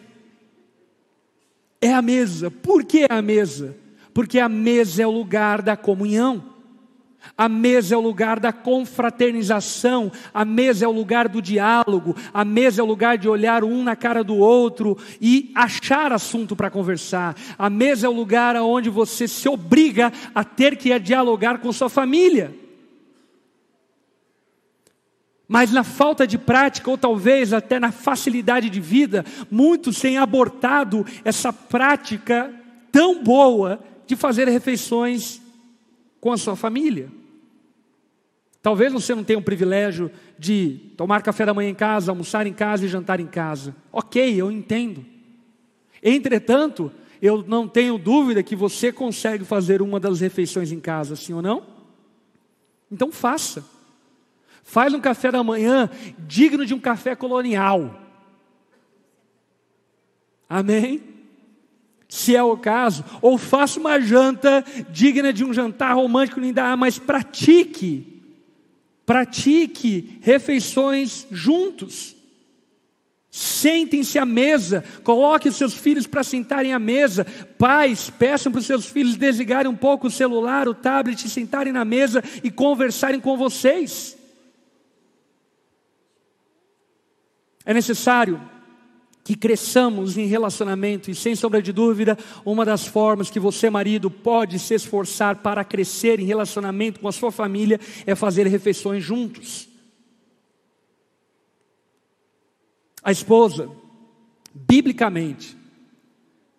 É 1.80 1.92
a 1.92 2.00
mesa. 2.00 2.50
Por 2.50 2.84
que 2.84 3.06
a 3.08 3.20
mesa? 3.20 3.76
Porque 4.14 4.38
a 4.38 4.48
mesa 4.48 5.02
é 5.02 5.06
o 5.06 5.10
lugar 5.10 5.60
da 5.60 5.76
comunhão. 5.76 6.47
A 7.36 7.48
mesa 7.48 7.94
é 7.94 7.98
o 7.98 8.00
lugar 8.00 8.40
da 8.40 8.52
confraternização, 8.52 10.10
a 10.32 10.44
mesa 10.44 10.84
é 10.84 10.88
o 10.88 10.92
lugar 10.92 11.28
do 11.28 11.40
diálogo, 11.40 12.16
a 12.32 12.44
mesa 12.44 12.80
é 12.80 12.84
o 12.84 12.86
lugar 12.86 13.18
de 13.18 13.28
olhar 13.28 13.64
um 13.64 13.82
na 13.82 13.94
cara 13.94 14.24
do 14.24 14.36
outro 14.36 14.96
e 15.20 15.50
achar 15.54 16.12
assunto 16.12 16.56
para 16.56 16.70
conversar. 16.70 17.36
A 17.58 17.70
mesa 17.70 18.06
é 18.06 18.10
o 18.10 18.14
lugar 18.14 18.56
onde 18.56 18.90
você 18.90 19.28
se 19.28 19.48
obriga 19.48 20.12
a 20.34 20.42
ter 20.44 20.76
que 20.76 20.98
dialogar 20.98 21.58
com 21.58 21.72
sua 21.72 21.88
família. 21.88 22.54
Mas 25.48 25.72
na 25.72 25.82
falta 25.82 26.26
de 26.26 26.36
prática, 26.36 26.90
ou 26.90 26.98
talvez 26.98 27.54
até 27.54 27.80
na 27.80 27.90
facilidade 27.90 28.68
de 28.68 28.80
vida, 28.80 29.24
muitos 29.50 29.98
têm 29.98 30.18
abortado 30.18 31.06
essa 31.24 31.50
prática 31.50 32.52
tão 32.92 33.24
boa 33.24 33.80
de 34.06 34.14
fazer 34.14 34.46
refeições 34.46 35.40
com 36.20 36.30
a 36.30 36.36
sua 36.36 36.54
família. 36.54 37.17
Talvez 38.60 38.92
você 38.92 39.14
não 39.14 39.22
tenha 39.22 39.38
o 39.38 39.42
privilégio 39.42 40.10
de 40.38 40.92
tomar 40.96 41.22
café 41.22 41.46
da 41.46 41.54
manhã 41.54 41.70
em 41.70 41.74
casa, 41.74 42.10
almoçar 42.10 42.46
em 42.46 42.52
casa 42.52 42.84
e 42.84 42.88
jantar 42.88 43.20
em 43.20 43.26
casa. 43.26 43.74
Ok, 43.92 44.34
eu 44.34 44.50
entendo. 44.50 45.04
Entretanto, 46.02 46.90
eu 47.22 47.44
não 47.46 47.68
tenho 47.68 47.98
dúvida 47.98 48.42
que 48.42 48.56
você 48.56 48.92
consegue 48.92 49.44
fazer 49.44 49.80
uma 49.80 50.00
das 50.00 50.20
refeições 50.20 50.72
em 50.72 50.80
casa, 50.80 51.16
sim 51.16 51.32
ou 51.32 51.42
não? 51.42 51.62
Então 52.90 53.12
faça. 53.12 53.64
Faz 54.62 54.92
um 54.92 55.00
café 55.00 55.30
da 55.30 55.42
manhã 55.42 55.88
digno 56.18 56.66
de 56.66 56.74
um 56.74 56.80
café 56.80 57.14
colonial. 57.14 58.00
Amém? 60.48 61.02
Se 62.08 62.34
é 62.34 62.42
o 62.42 62.56
caso, 62.56 63.04
ou 63.20 63.36
faça 63.36 63.78
uma 63.78 64.00
janta 64.00 64.64
digna 64.90 65.32
de 65.32 65.44
um 65.44 65.52
jantar 65.52 65.94
romântico, 65.94 66.40
nem 66.40 66.52
dá, 66.52 66.76
mas 66.76 66.98
pratique. 66.98 68.17
Pratique 69.08 70.18
refeições 70.20 71.26
juntos. 71.30 72.14
Sentem-se 73.30 74.18
à 74.18 74.26
mesa, 74.26 74.84
coloque 75.02 75.50
seus 75.50 75.72
filhos 75.72 76.06
para 76.06 76.22
sentarem 76.22 76.74
à 76.74 76.78
mesa. 76.78 77.24
Pais, 77.56 78.10
peçam 78.10 78.52
para 78.52 78.58
os 78.58 78.66
seus 78.66 78.84
filhos 78.84 79.16
desligarem 79.16 79.70
um 79.70 79.74
pouco 79.74 80.08
o 80.08 80.10
celular, 80.10 80.68
o 80.68 80.74
tablet, 80.74 81.26
sentarem 81.26 81.72
na 81.72 81.86
mesa 81.86 82.22
e 82.44 82.50
conversarem 82.50 83.18
com 83.18 83.34
vocês. 83.34 84.14
É 87.64 87.72
necessário 87.72 88.38
que 89.28 89.36
cresçamos 89.36 90.16
em 90.16 90.24
relacionamento, 90.24 91.10
e 91.10 91.14
sem 91.14 91.36
sombra 91.36 91.60
de 91.60 91.70
dúvida, 91.70 92.16
uma 92.46 92.64
das 92.64 92.86
formas 92.86 93.28
que 93.28 93.38
você, 93.38 93.68
marido, 93.68 94.10
pode 94.10 94.58
se 94.58 94.72
esforçar 94.72 95.36
para 95.42 95.62
crescer 95.62 96.18
em 96.18 96.24
relacionamento 96.24 96.98
com 96.98 97.08
a 97.08 97.12
sua 97.12 97.30
família 97.30 97.78
é 98.06 98.14
fazer 98.14 98.46
refeições 98.46 99.04
juntos. 99.04 99.68
A 103.04 103.12
esposa, 103.12 103.70
biblicamente, 104.54 105.54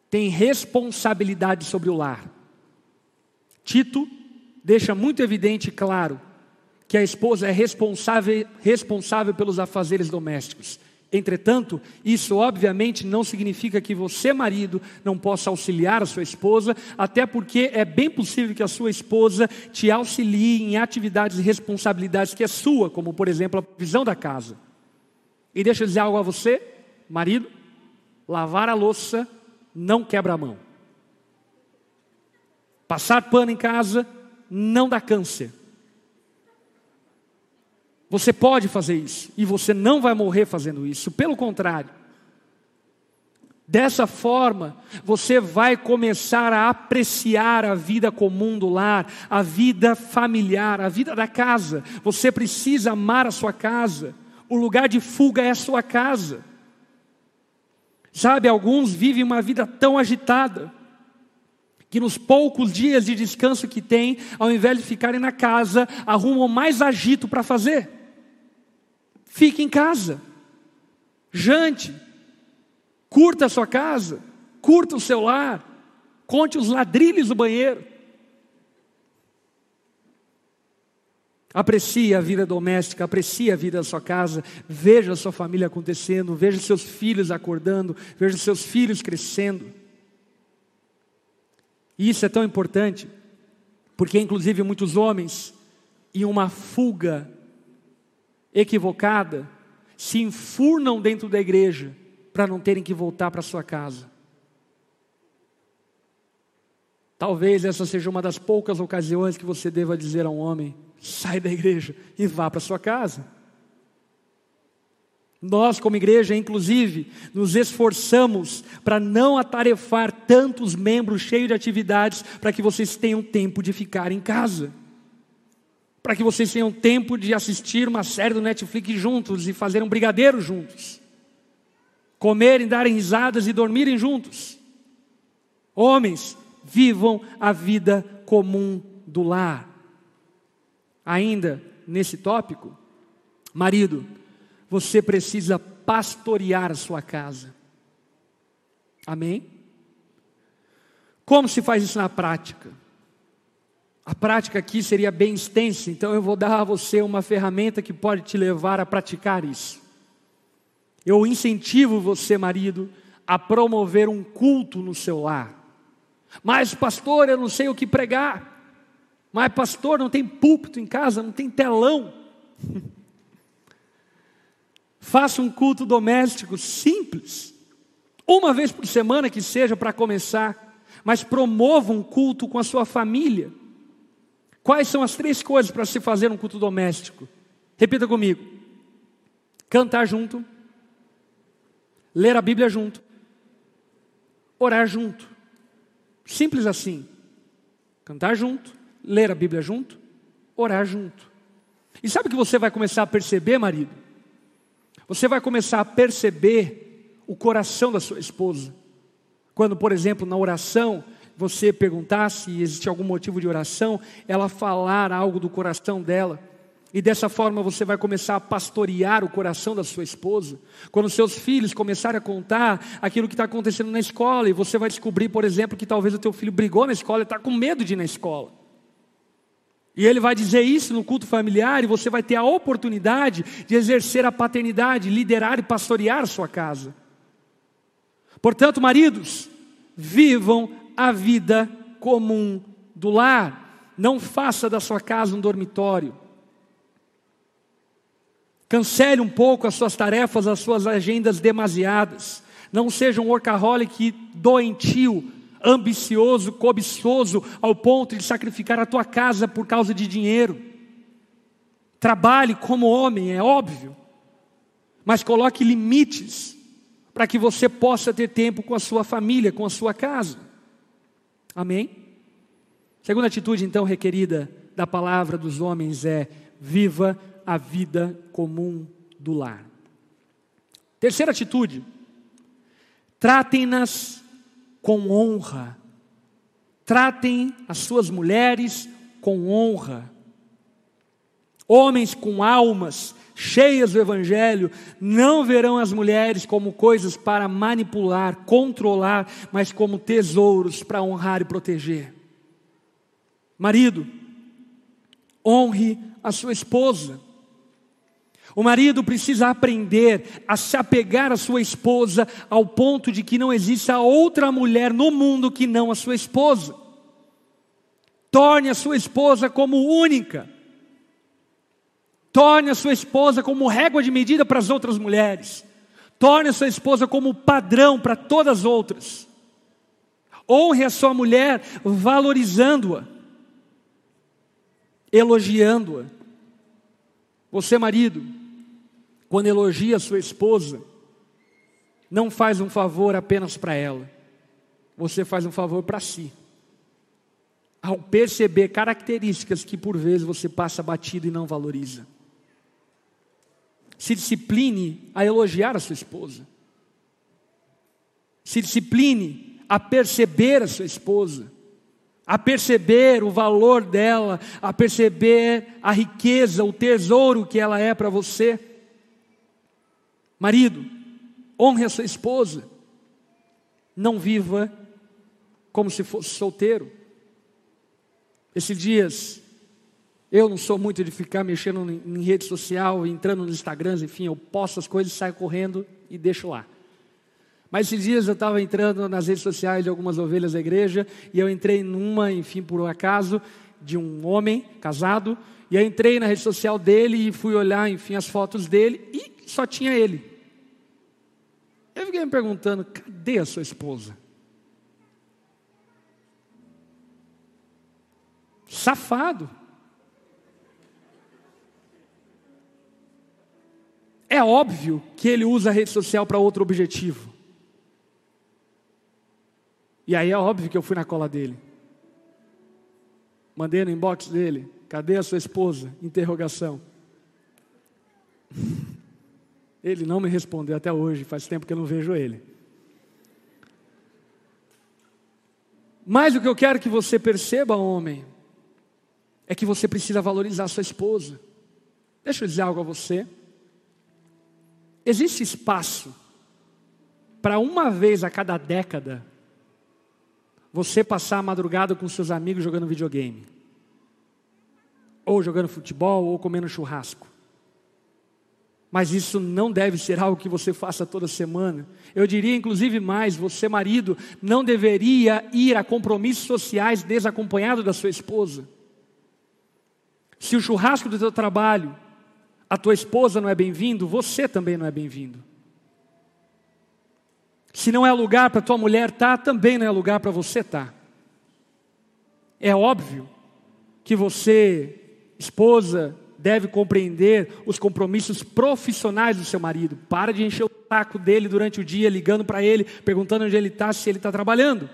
tem 0.08 0.29
responsabilidade 0.29 1.65
sobre 1.65 1.89
o 1.89 1.95
lar. 1.95 2.23
Tito 3.63 4.08
deixa 4.63 4.93
muito 4.93 5.23
evidente 5.23 5.69
e 5.69 5.71
claro 5.71 6.21
que 6.88 6.99
a 6.99 7.03
esposa 7.03 7.47
é 7.47 7.51
responsável, 7.51 8.45
responsável 8.62 9.34
pelos 9.34 9.58
afazeres 9.58 10.08
domésticos. 10.08 10.79
Entretanto, 11.11 11.81
isso 12.05 12.37
obviamente 12.37 13.05
não 13.05 13.23
significa 13.23 13.81
que 13.81 13.95
você, 13.95 14.31
marido, 14.31 14.79
não 15.03 15.17
possa 15.17 15.49
auxiliar 15.49 16.03
a 16.03 16.05
sua 16.05 16.21
esposa, 16.21 16.75
até 16.95 17.25
porque 17.25 17.71
é 17.73 17.83
bem 17.83 18.11
possível 18.11 18.55
que 18.55 18.61
a 18.61 18.67
sua 18.67 18.91
esposa 18.91 19.47
te 19.71 19.89
auxilie 19.89 20.61
em 20.61 20.77
atividades 20.77 21.39
e 21.39 21.41
responsabilidades 21.41 22.35
que 22.35 22.43
é 22.43 22.47
sua, 22.47 22.91
como 22.91 23.11
por 23.11 23.27
exemplo 23.27 23.59
a 23.59 23.79
visão 23.79 24.05
da 24.05 24.15
casa. 24.15 24.55
E 25.53 25.63
deixa 25.63 25.83
eu 25.83 25.87
dizer 25.87 25.99
algo 26.01 26.17
a 26.17 26.21
você, 26.21 26.61
marido: 27.09 27.49
lavar 28.27 28.69
a 28.69 28.75
louça 28.75 29.27
não 29.73 30.03
quebra 30.03 30.33
a 30.33 30.37
mão, 30.37 30.57
passar 32.87 33.23
pano 33.23 33.49
em 33.49 33.57
casa 33.57 34.05
não 34.47 34.87
dá 34.87 35.01
câncer. 35.01 35.51
Você 38.09 38.33
pode 38.33 38.67
fazer 38.67 38.95
isso 38.95 39.31
e 39.37 39.45
você 39.45 39.73
não 39.73 40.01
vai 40.01 40.13
morrer 40.13 40.45
fazendo 40.45 40.85
isso, 40.85 41.11
pelo 41.11 41.35
contrário. 41.35 41.91
Dessa 43.67 44.07
forma, 44.07 44.75
você 45.03 45.39
vai 45.39 45.77
começar 45.77 46.51
a 46.51 46.69
apreciar 46.69 47.63
a 47.63 47.75
vida 47.75 48.11
comum 48.11 48.57
do 48.57 48.67
lar, 48.67 49.05
a 49.29 49.43
vida 49.43 49.95
familiar, 49.95 50.81
a 50.81 50.89
vida 50.89 51.15
da 51.15 51.27
casa. 51.27 51.83
Você 52.03 52.31
precisa 52.31 52.93
amar 52.93 53.27
a 53.27 53.31
sua 53.31 53.53
casa. 53.53 54.15
O 54.49 54.57
lugar 54.57 54.89
de 54.89 54.99
fuga 54.99 55.43
é 55.43 55.51
a 55.51 55.55
sua 55.55 55.83
casa. 55.83 56.43
Sabe, 58.11 58.47
alguns 58.47 58.91
vivem 58.91 59.21
uma 59.21 59.39
vida 59.39 59.67
tão 59.67 59.99
agitada 59.99 60.73
que 61.91 61.99
nos 61.99 62.17
poucos 62.17 62.73
dias 62.73 63.05
de 63.05 63.13
descanso 63.13 63.67
que 63.67 63.83
têm, 63.83 64.17
ao 64.39 64.51
invés 64.51 64.79
de 64.79 64.83
ficarem 64.83 65.19
na 65.19 65.31
casa, 65.31 65.87
arrumam 66.07 66.47
mais 66.47 66.81
agito 66.81 67.27
para 67.27 67.43
fazer. 67.43 67.98
Fique 69.39 69.63
em 69.63 69.69
casa, 69.69 70.21
jante, 71.32 71.95
curta 73.10 73.45
a 73.45 73.49
sua 73.49 73.65
casa, 73.65 74.21
curta 74.60 74.97
o 74.97 74.99
seu 74.99 75.21
lar, 75.21 75.65
conte 76.28 76.58
os 76.58 76.67
ladrilhos 76.67 77.30
do 77.30 77.36
banheiro. 77.36 77.82
Aprecie 81.54 82.13
a 82.13 82.19
vida 82.19 82.45
doméstica, 82.45 83.06
aprecie 83.06 83.49
a 83.49 83.56
vida 83.56 83.78
da 83.78 83.84
sua 83.86 84.02
casa, 84.02 84.43
veja 84.67 85.13
a 85.13 85.15
sua 85.15 85.32
família 85.32 85.67
acontecendo, 85.67 86.36
veja 86.36 86.60
seus 86.60 86.84
filhos 86.84 87.32
acordando, 87.32 87.95
veja 88.17 88.38
seus 88.38 88.62
filhos 88.65 89.02
crescendo. 89.02 89.71
E 91.97 92.10
isso 92.10 92.25
é 92.25 92.30
tão 92.30 92.43
importante, 92.43 93.08
porque 93.95 94.19
inclusive 94.19 94.63
muitos 94.63 94.97
homens, 94.97 95.54
em 96.13 96.25
uma 96.25 96.49
fuga 96.49 97.38
equivocada 98.53 99.47
se 99.97 100.19
enfurnam 100.21 101.01
dentro 101.01 101.27
da 101.27 101.39
igreja 101.39 101.95
para 102.33 102.47
não 102.47 102.59
terem 102.59 102.83
que 102.83 102.93
voltar 102.93 103.29
para 103.31 103.41
sua 103.41 103.63
casa. 103.63 104.09
Talvez 107.17 107.65
essa 107.65 107.85
seja 107.85 108.09
uma 108.09 108.21
das 108.21 108.38
poucas 108.38 108.79
ocasiões 108.79 109.38
que 109.38 109.45
você 109.45 109.69
deva 109.69 109.97
dizer 109.97 110.25
a 110.25 110.29
um 110.29 110.38
homem: 110.38 110.73
sai 111.01 111.39
da 111.39 111.51
igreja 111.51 111.93
e 112.17 112.25
vá 112.25 112.49
para 112.49 112.62
sua 112.62 112.79
casa. 112.79 113.25
Nós, 115.41 115.79
como 115.79 115.95
igreja, 115.95 116.35
inclusive, 116.35 117.12
nos 117.33 117.55
esforçamos 117.55 118.63
para 118.83 118.99
não 118.99 119.38
atarefar 119.38 120.12
tantos 120.12 120.75
membros 120.75 121.21
cheios 121.21 121.47
de 121.47 121.53
atividades, 121.53 122.23
para 122.41 122.51
que 122.51 122.62
vocês 122.62 122.97
tenham 122.97 123.23
tempo 123.23 123.63
de 123.63 123.71
ficar 123.71 124.12
em 124.12 124.19
casa. 124.19 124.73
Para 126.01 126.15
que 126.15 126.23
vocês 126.23 126.51
tenham 126.51 126.71
tempo 126.71 127.17
de 127.17 127.33
assistir 127.33 127.88
uma 127.88 128.03
série 128.03 128.33
do 128.33 128.41
Netflix 128.41 128.89
juntos 128.93 129.47
e 129.47 129.53
fazer 129.53 129.83
um 129.83 129.89
brigadeiro 129.89 130.41
juntos. 130.41 131.01
Comerem, 132.17 132.67
darem 132.67 132.93
risadas 132.93 133.47
e 133.47 133.53
dormirem 133.53 133.97
juntos. 133.97 134.57
Homens, 135.75 136.38
vivam 136.63 137.21
a 137.39 137.51
vida 137.51 138.05
comum 138.25 138.81
do 139.05 139.23
lar. 139.23 139.67
Ainda 141.05 141.62
nesse 141.88 142.17
tópico, 142.17 142.77
marido, 143.53 144.05
você 144.69 145.01
precisa 145.01 145.57
pastorear 145.57 146.71
a 146.71 146.75
sua 146.75 147.01
casa. 147.01 147.55
Amém? 149.07 149.43
Como 151.25 151.47
se 151.47 151.62
faz 151.62 151.83
isso 151.83 151.97
na 151.97 152.07
prática? 152.07 152.69
A 154.09 154.15
prática 154.15 154.57
aqui 154.57 154.81
seria 154.81 155.11
bem 155.11 155.35
extensa, 155.35 155.91
então 155.91 156.15
eu 156.15 156.21
vou 156.21 156.35
dar 156.35 156.61
a 156.61 156.63
você 156.63 156.99
uma 156.99 157.21
ferramenta 157.21 157.79
que 157.79 157.93
pode 157.93 158.23
te 158.23 158.37
levar 158.37 158.79
a 158.79 158.85
praticar 158.85 159.45
isso. 159.45 159.79
Eu 161.05 161.27
incentivo 161.27 162.01
você, 162.01 162.35
marido, 162.35 162.89
a 163.27 163.37
promover 163.37 164.09
um 164.09 164.23
culto 164.23 164.79
no 164.79 164.95
seu 164.95 165.19
lar. 165.21 165.53
Mas, 166.43 166.73
pastor, 166.73 167.29
eu 167.29 167.37
não 167.37 167.47
sei 167.47 167.69
o 167.69 167.75
que 167.75 167.85
pregar. 167.85 168.59
Mas, 169.31 169.53
pastor, 169.53 169.99
não 169.99 170.09
tem 170.09 170.25
púlpito 170.25 170.79
em 170.79 170.87
casa, 170.87 171.21
não 171.21 171.31
tem 171.31 171.47
telão. 171.47 172.11
Faça 174.99 175.39
um 175.39 175.51
culto 175.51 175.85
doméstico 175.85 176.57
simples, 176.57 177.53
uma 178.25 178.55
vez 178.55 178.71
por 178.71 178.87
semana 178.87 179.29
que 179.29 179.39
seja 179.39 179.77
para 179.77 179.93
começar, 179.93 180.81
mas 181.03 181.23
promova 181.23 181.93
um 181.93 182.01
culto 182.01 182.47
com 182.47 182.57
a 182.57 182.63
sua 182.63 182.85
família. 182.85 183.59
Quais 184.69 184.88
são 184.88 185.01
as 185.01 185.15
três 185.15 185.41
coisas 185.41 185.71
para 185.71 185.84
se 185.84 185.99
fazer 185.99 186.32
um 186.32 186.38
culto 186.38 186.60
doméstico? 186.60 187.27
Repita 187.75 188.08
comigo: 188.08 188.39
cantar 189.67 190.05
junto, 190.05 190.45
ler 192.13 192.38
a 192.38 192.41
Bíblia 192.43 192.69
junto, 192.69 193.01
orar 194.60 194.86
junto. 194.86 195.27
Simples 196.23 196.67
assim. 196.67 197.10
Cantar 198.05 198.36
junto, 198.36 198.71
ler 199.03 199.32
a 199.32 199.34
Bíblia 199.34 199.60
junto, 199.60 199.97
orar 200.55 200.86
junto. 200.86 201.27
E 202.03 202.08
sabe 202.08 202.27
o 202.27 202.29
que 202.29 202.38
você 202.38 202.60
vai 202.60 202.69
começar 202.69 203.01
a 203.01 203.08
perceber, 203.08 203.58
marido? 203.58 203.89
Você 205.08 205.27
vai 205.27 205.41
começar 205.41 205.79
a 205.79 205.86
perceber 205.86 207.17
o 207.25 207.36
coração 207.36 207.91
da 207.91 207.99
sua 207.99 208.19
esposa. 208.19 208.71
Quando, 209.55 209.75
por 209.75 209.91
exemplo, 209.91 210.27
na 210.27 210.38
oração, 210.38 211.03
você 211.39 211.71
perguntar 211.71 212.30
se 212.30 212.62
existe 212.62 212.89
algum 212.89 213.06
motivo 213.06 213.39
de 213.39 213.47
oração, 213.47 213.97
ela 214.28 214.49
falar 214.49 215.13
algo 215.13 215.39
do 215.39 215.49
coração 215.49 216.02
dela. 216.02 216.38
E 216.93 217.02
dessa 217.02 217.30
forma 217.30 217.63
você 217.63 217.86
vai 217.86 217.97
começar 217.97 218.36
a 218.36 218.41
pastorear 218.41 219.23
o 219.23 219.30
coração 219.30 219.73
da 219.73 219.84
sua 219.86 220.04
esposa. 220.04 220.60
Quando 220.91 221.10
seus 221.10 221.36
filhos 221.36 221.73
começarem 221.73 222.17
a 222.17 222.21
contar 222.21 222.99
aquilo 223.02 223.25
que 223.25 223.36
está 223.36 223.45
acontecendo 223.45 223.89
na 223.89 224.02
escola, 224.02 224.49
e 224.49 224.54
você 224.54 224.78
vai 224.78 224.89
descobrir, 224.89 225.30
por 225.30 225.45
exemplo, 225.45 225.78
que 225.78 225.86
talvez 225.86 226.13
o 226.13 226.19
teu 226.19 226.34
filho 226.34 226.52
brigou 226.52 226.86
na 226.86 226.91
escola 226.91 227.21
e 227.21 227.23
está 227.23 227.39
com 227.39 227.52
medo 227.52 227.86
de 227.86 227.93
ir 227.93 227.95
na 227.95 228.04
escola. 228.04 228.52
E 229.95 230.06
ele 230.06 230.19
vai 230.19 230.36
dizer 230.36 230.62
isso 230.62 230.93
no 230.93 231.06
culto 231.06 231.25
familiar, 231.25 231.86
e 231.86 231.88
você 231.88 232.10
vai 232.10 232.21
ter 232.21 232.36
a 232.36 232.43
oportunidade 232.43 233.45
de 233.65 233.75
exercer 233.75 234.25
a 234.25 234.32
paternidade, 234.32 235.10
liderar 235.10 235.58
e 235.58 235.63
pastorear 235.63 236.23
a 236.23 236.25
sua 236.25 236.49
casa. 236.49 236.93
Portanto, 238.41 238.82
maridos, 238.82 239.49
vivam 239.95 240.69
a 240.99 241.13
vida 241.13 241.69
comum 242.01 242.62
do 242.93 243.09
lar. 243.09 243.93
Não 243.97 244.19
faça 244.19 244.69
da 244.69 244.81
sua 244.81 244.99
casa 244.99 245.33
um 245.33 245.39
dormitório. 245.39 246.13
Cancele 248.67 249.21
um 249.21 249.29
pouco 249.29 249.65
as 249.65 249.75
suas 249.75 249.95
tarefas, 249.95 250.45
as 250.45 250.59
suas 250.59 250.85
agendas 250.85 251.39
demasiadas. 251.39 252.43
Não 252.69 252.89
seja 252.89 253.21
um 253.21 253.29
workaholic 253.29 254.12
doentio, 254.35 255.23
ambicioso, 255.63 256.51
cobiçoso, 256.51 257.41
ao 257.62 257.73
ponto 257.73 258.17
de 258.17 258.23
sacrificar 258.23 258.77
a 258.77 258.85
tua 258.85 259.05
casa 259.05 259.47
por 259.47 259.65
causa 259.65 259.93
de 259.93 260.05
dinheiro. 260.05 260.62
Trabalhe 261.97 262.55
como 262.55 262.88
homem, 262.88 263.31
é 263.31 263.41
óbvio, 263.41 263.95
mas 265.05 265.23
coloque 265.23 265.63
limites 265.63 266.57
para 267.13 267.25
que 267.25 267.39
você 267.39 267.69
possa 267.69 268.13
ter 268.13 268.27
tempo 268.27 268.62
com 268.62 268.75
a 268.75 268.79
sua 268.79 269.05
família, 269.05 269.51
com 269.51 269.65
a 269.65 269.69
sua 269.69 269.93
casa. 269.93 270.48
Amém? 271.59 271.89
Segunda 273.03 273.27
atitude, 273.27 273.65
então, 273.65 273.83
requerida 273.83 274.49
da 274.77 274.87
palavra 274.87 275.37
dos 275.37 275.59
homens 275.59 276.05
é: 276.05 276.29
viva 276.57 277.19
a 277.45 277.57
vida 277.57 278.17
comum 278.31 278.87
do 279.19 279.33
lar. 279.33 279.65
Terceira 281.01 281.33
atitude, 281.33 281.83
tratem-nas 283.19 284.23
com 284.81 285.11
honra. 285.11 285.77
Tratem 286.85 287.53
as 287.67 287.79
suas 287.79 288.09
mulheres 288.09 288.87
com 289.19 289.49
honra. 289.49 290.09
Homens 291.67 292.15
com 292.15 292.41
almas 292.41 293.13
cheias 293.39 293.93
do 293.93 294.02
Evangelho 294.02 294.69
não 294.99 295.45
verão 295.45 295.78
as 295.78 295.93
mulheres 295.93 296.45
como 296.45 296.73
coisas 296.73 297.15
para 297.15 297.47
manipular, 297.47 298.36
controlar, 298.45 299.32
mas 299.49 299.71
como 299.71 299.97
tesouros 299.97 300.84
para 300.84 301.02
honrar 301.02 301.41
e 301.41 301.45
proteger. 301.45 302.13
Marido, 303.58 304.06
honre 305.45 305.97
a 306.21 306.34
sua 306.34 306.52
esposa. 306.52 307.19
O 308.54 308.62
marido 308.62 309.04
precisa 309.04 309.47
aprender 309.47 310.43
a 310.45 310.58
se 310.58 310.75
apegar 310.75 311.32
à 311.32 311.38
sua 311.38 311.62
esposa 311.62 312.28
ao 312.49 312.65
ponto 312.65 313.10
de 313.10 313.23
que 313.23 313.38
não 313.38 313.54
exista 313.54 313.99
outra 313.99 314.52
mulher 314.52 314.93
no 314.93 315.12
mundo 315.12 315.52
que 315.52 315.65
não 315.65 315.91
a 315.91 315.95
sua 315.95 316.15
esposa. 316.15 316.75
Torne 318.30 318.69
a 318.69 318.73
sua 318.73 318.97
esposa 318.97 319.49
como 319.49 319.78
única. 319.88 320.58
Torne 322.31 322.69
a 322.69 322.75
sua 322.75 322.93
esposa 322.93 323.41
como 323.41 323.67
régua 323.67 324.03
de 324.03 324.11
medida 324.11 324.45
para 324.45 324.59
as 324.59 324.69
outras 324.69 324.97
mulheres. 324.97 325.65
Torne 326.17 326.49
a 326.49 326.53
sua 326.53 326.67
esposa 326.67 327.07
como 327.07 327.33
padrão 327.33 327.99
para 327.99 328.15
todas 328.15 328.59
as 328.59 328.65
outras. 328.65 329.27
Honre 330.47 330.83
a 330.83 330.89
sua 330.89 331.13
mulher 331.13 331.61
valorizando-a, 331.83 333.03
elogiando-a. 335.11 336.05
Você, 337.51 337.77
marido, 337.77 338.23
quando 339.27 339.47
elogia 339.47 339.95
a 339.95 339.99
sua 339.99 340.19
esposa, 340.19 340.81
não 342.09 342.29
faz 342.29 342.59
um 342.59 342.69
favor 342.69 343.15
apenas 343.15 343.55
para 343.55 343.73
ela, 343.73 344.09
você 344.97 345.23
faz 345.23 345.45
um 345.45 345.51
favor 345.51 345.83
para 345.83 345.99
si. 345.99 346.31
Ao 347.81 347.97
perceber 347.97 348.69
características 348.69 349.63
que 349.63 349.77
por 349.77 349.97
vezes 349.97 350.23
você 350.23 350.49
passa 350.49 350.83
batido 350.83 351.27
e 351.27 351.31
não 351.31 351.47
valoriza. 351.47 352.05
Se 353.99 354.15
discipline 354.15 355.12
a 355.13 355.23
elogiar 355.23 355.75
a 355.75 355.79
sua 355.79 355.93
esposa. 355.93 356.47
Se 358.43 358.62
discipline 358.62 359.62
a 359.69 359.79
perceber 359.79 360.63
a 360.63 360.67
sua 360.67 360.85
esposa 360.85 361.51
a 362.29 362.38
perceber 362.38 363.23
o 363.23 363.31
valor 363.31 363.83
dela, 363.83 364.39
a 364.62 364.71
perceber 364.71 365.79
a 365.81 365.91
riqueza, 365.91 366.63
o 366.63 366.71
tesouro 366.71 367.43
que 367.43 367.59
ela 367.59 367.79
é 367.79 367.95
para 367.95 368.07
você. 368.07 368.59
Marido, 370.38 370.85
honre 371.59 371.85
a 371.85 371.89
sua 371.89 372.03
esposa. 372.03 372.69
Não 373.95 374.19
viva 374.19 374.71
como 375.71 375.89
se 375.89 376.04
fosse 376.04 376.29
solteiro. 376.29 376.91
Esses 378.54 378.77
dias, 378.77 379.41
eu 380.32 380.48
não 380.48 380.58
sou 380.58 380.77
muito 380.77 381.04
de 381.04 381.10
ficar 381.10 381.44
mexendo 381.44 381.90
em 381.90 382.21
rede 382.21 382.46
social, 382.46 383.06
entrando 383.06 383.44
nos 383.44 383.56
Instagrams, 383.56 384.04
enfim, 384.04 384.25
eu 384.25 384.36
posto 384.36 384.80
as 384.80 384.88
coisas, 384.88 385.12
saio 385.12 385.34
correndo 385.34 385.86
e 386.10 386.17
deixo 386.17 386.50
lá. 386.50 386.65
Mas 387.71 387.88
esses 387.88 388.04
dias 388.04 388.27
eu 388.27 388.34
estava 388.34 388.62
entrando 388.62 389.08
nas 389.10 389.27
redes 389.27 389.44
sociais 389.44 389.84
de 389.84 389.90
algumas 389.90 390.17
ovelhas 390.17 390.54
da 390.54 390.60
igreja, 390.60 391.06
e 391.34 391.40
eu 391.40 391.50
entrei 391.50 391.84
numa, 391.84 392.32
enfim, 392.32 392.62
por 392.62 392.80
um 392.80 392.86
acaso, 392.86 393.42
de 393.82 393.98
um 393.98 394.25
homem 394.25 394.65
casado, 394.82 395.38
e 395.71 395.75
eu 395.75 395.82
entrei 395.82 396.19
na 396.19 396.25
rede 396.25 396.42
social 396.42 396.77
dele 396.77 397.27
e 397.27 397.32
fui 397.32 397.56
olhar, 397.56 397.90
enfim, 397.90 398.15
as 398.15 398.27
fotos 398.27 398.67
dele, 398.67 399.08
e 399.13 399.48
só 399.48 399.65
tinha 399.65 399.94
ele. 399.94 400.30
Eu 401.96 402.06
fiquei 402.06 402.23
me 402.23 402.32
perguntando: 402.32 402.86
cadê 402.86 403.40
a 403.40 403.46
sua 403.46 403.62
esposa? 403.62 404.17
Safado. 408.67 409.58
É 414.30 414.44
óbvio 414.44 415.02
que 415.17 415.27
ele 415.27 415.44
usa 415.44 415.71
a 415.71 415.73
rede 415.73 415.90
social 415.90 416.25
para 416.25 416.38
outro 416.38 416.62
objetivo. 416.62 417.34
E 420.06 420.15
aí 420.15 420.30
é 420.30 420.38
óbvio 420.38 420.69
que 420.69 420.77
eu 420.77 420.82
fui 420.84 420.96
na 420.96 421.04
cola 421.04 421.27
dele. 421.27 421.58
Mandei 423.56 423.84
no 423.84 423.92
inbox 423.92 424.27
dele: 424.27 424.71
cadê 424.88 425.17
a 425.17 425.23
sua 425.23 425.38
esposa? 425.38 425.92
Interrogação. 426.02 426.80
Ele 429.84 430.06
não 430.06 430.19
me 430.19 430.30
respondeu 430.30 430.75
até 430.75 430.92
hoje, 430.92 431.23
faz 431.23 431.48
tempo 431.48 431.65
que 431.65 431.73
eu 431.73 431.77
não 431.77 431.86
vejo 431.86 432.13
ele. 432.13 432.42
Mas 436.06 436.36
o 436.36 436.42
que 436.42 436.48
eu 436.48 436.56
quero 436.56 436.80
que 436.80 436.90
você 436.90 437.19
perceba, 437.19 437.75
homem, 437.75 438.25
é 439.48 439.56
que 439.56 439.65
você 439.65 439.88
precisa 439.88 440.21
valorizar 440.21 440.67
sua 440.67 440.82
esposa. 440.82 441.40
Deixa 442.23 442.44
eu 442.44 442.48
dizer 442.48 442.62
algo 442.62 442.80
a 442.80 442.84
você. 442.84 443.27
Existe 445.10 445.41
espaço 445.41 446.13
para 447.41 447.57
uma 447.57 447.89
vez 447.89 448.23
a 448.23 448.29
cada 448.29 448.60
década 448.60 449.25
você 450.71 451.03
passar 451.03 451.39
a 451.39 451.41
madrugada 451.41 451.95
com 451.95 452.07
seus 452.07 452.29
amigos 452.29 452.63
jogando 452.63 452.85
videogame, 452.85 453.43
ou 455.25 455.41
jogando 455.41 455.67
futebol, 455.67 456.25
ou 456.25 456.37
comendo 456.37 456.69
churrasco. 456.69 457.27
Mas 458.91 459.12
isso 459.12 459.39
não 459.39 459.71
deve 459.71 459.97
ser 459.97 460.19
algo 460.19 460.39
que 460.39 460.47
você 460.47 460.73
faça 460.73 461.07
toda 461.07 461.27
semana. 461.27 461.87
Eu 462.13 462.27
diria, 462.27 462.55
inclusive, 462.55 462.99
mais: 462.99 463.35
você, 463.35 463.67
marido, 463.67 464.15
não 464.39 464.63
deveria 464.63 465.43
ir 465.51 465.75
a 465.75 465.83
compromissos 465.83 466.45
sociais 466.45 467.01
desacompanhado 467.01 467.81
da 467.81 467.93
sua 467.93 468.12
esposa. 468.12 468.69
Se 470.37 470.55
o 470.55 470.62
churrasco 470.62 471.10
do 471.10 471.17
teu 471.17 471.31
trabalho 471.31 471.95
a 472.69 472.77
tua 472.77 472.93
esposa 472.93 473.41
não 473.41 473.49
é 473.49 473.55
bem-vindo, 473.55 474.07
você 474.07 474.47
também 474.47 474.77
não 474.77 474.85
é 474.85 474.91
bem-vindo. 474.91 475.43
Se 477.73 477.91
não 477.91 478.05
é 478.05 478.11
lugar 478.11 478.49
para 478.49 478.61
tua 478.61 478.77
mulher 478.77 479.09
estar, 479.09 479.37
tá, 479.37 479.43
também 479.43 479.77
não 479.77 479.85
é 479.85 479.89
lugar 479.89 480.19
para 480.19 480.29
você 480.29 480.59
estar. 480.59 480.87
Tá. 480.87 480.93
É 482.59 482.75
óbvio 482.75 483.27
que 484.03 484.15
você, 484.15 484.99
esposa, 485.39 486.15
deve 486.37 486.67
compreender 486.67 487.51
os 487.65 487.79
compromissos 487.79 488.43
profissionais 488.43 489.37
do 489.37 489.45
seu 489.45 489.59
marido. 489.59 489.97
Para 490.07 490.31
de 490.31 490.43
encher 490.43 490.65
o 490.65 490.71
saco 490.87 491.17
dele 491.17 491.47
durante 491.47 491.79
o 491.79 491.85
dia, 491.85 492.09
ligando 492.09 492.45
para 492.45 492.61
ele, 492.61 492.83
perguntando 492.83 493.45
onde 493.45 493.55
ele 493.55 493.69
está, 493.69 493.91
se 493.93 494.09
ele 494.09 494.19
está 494.19 494.31
trabalhando. 494.31 494.89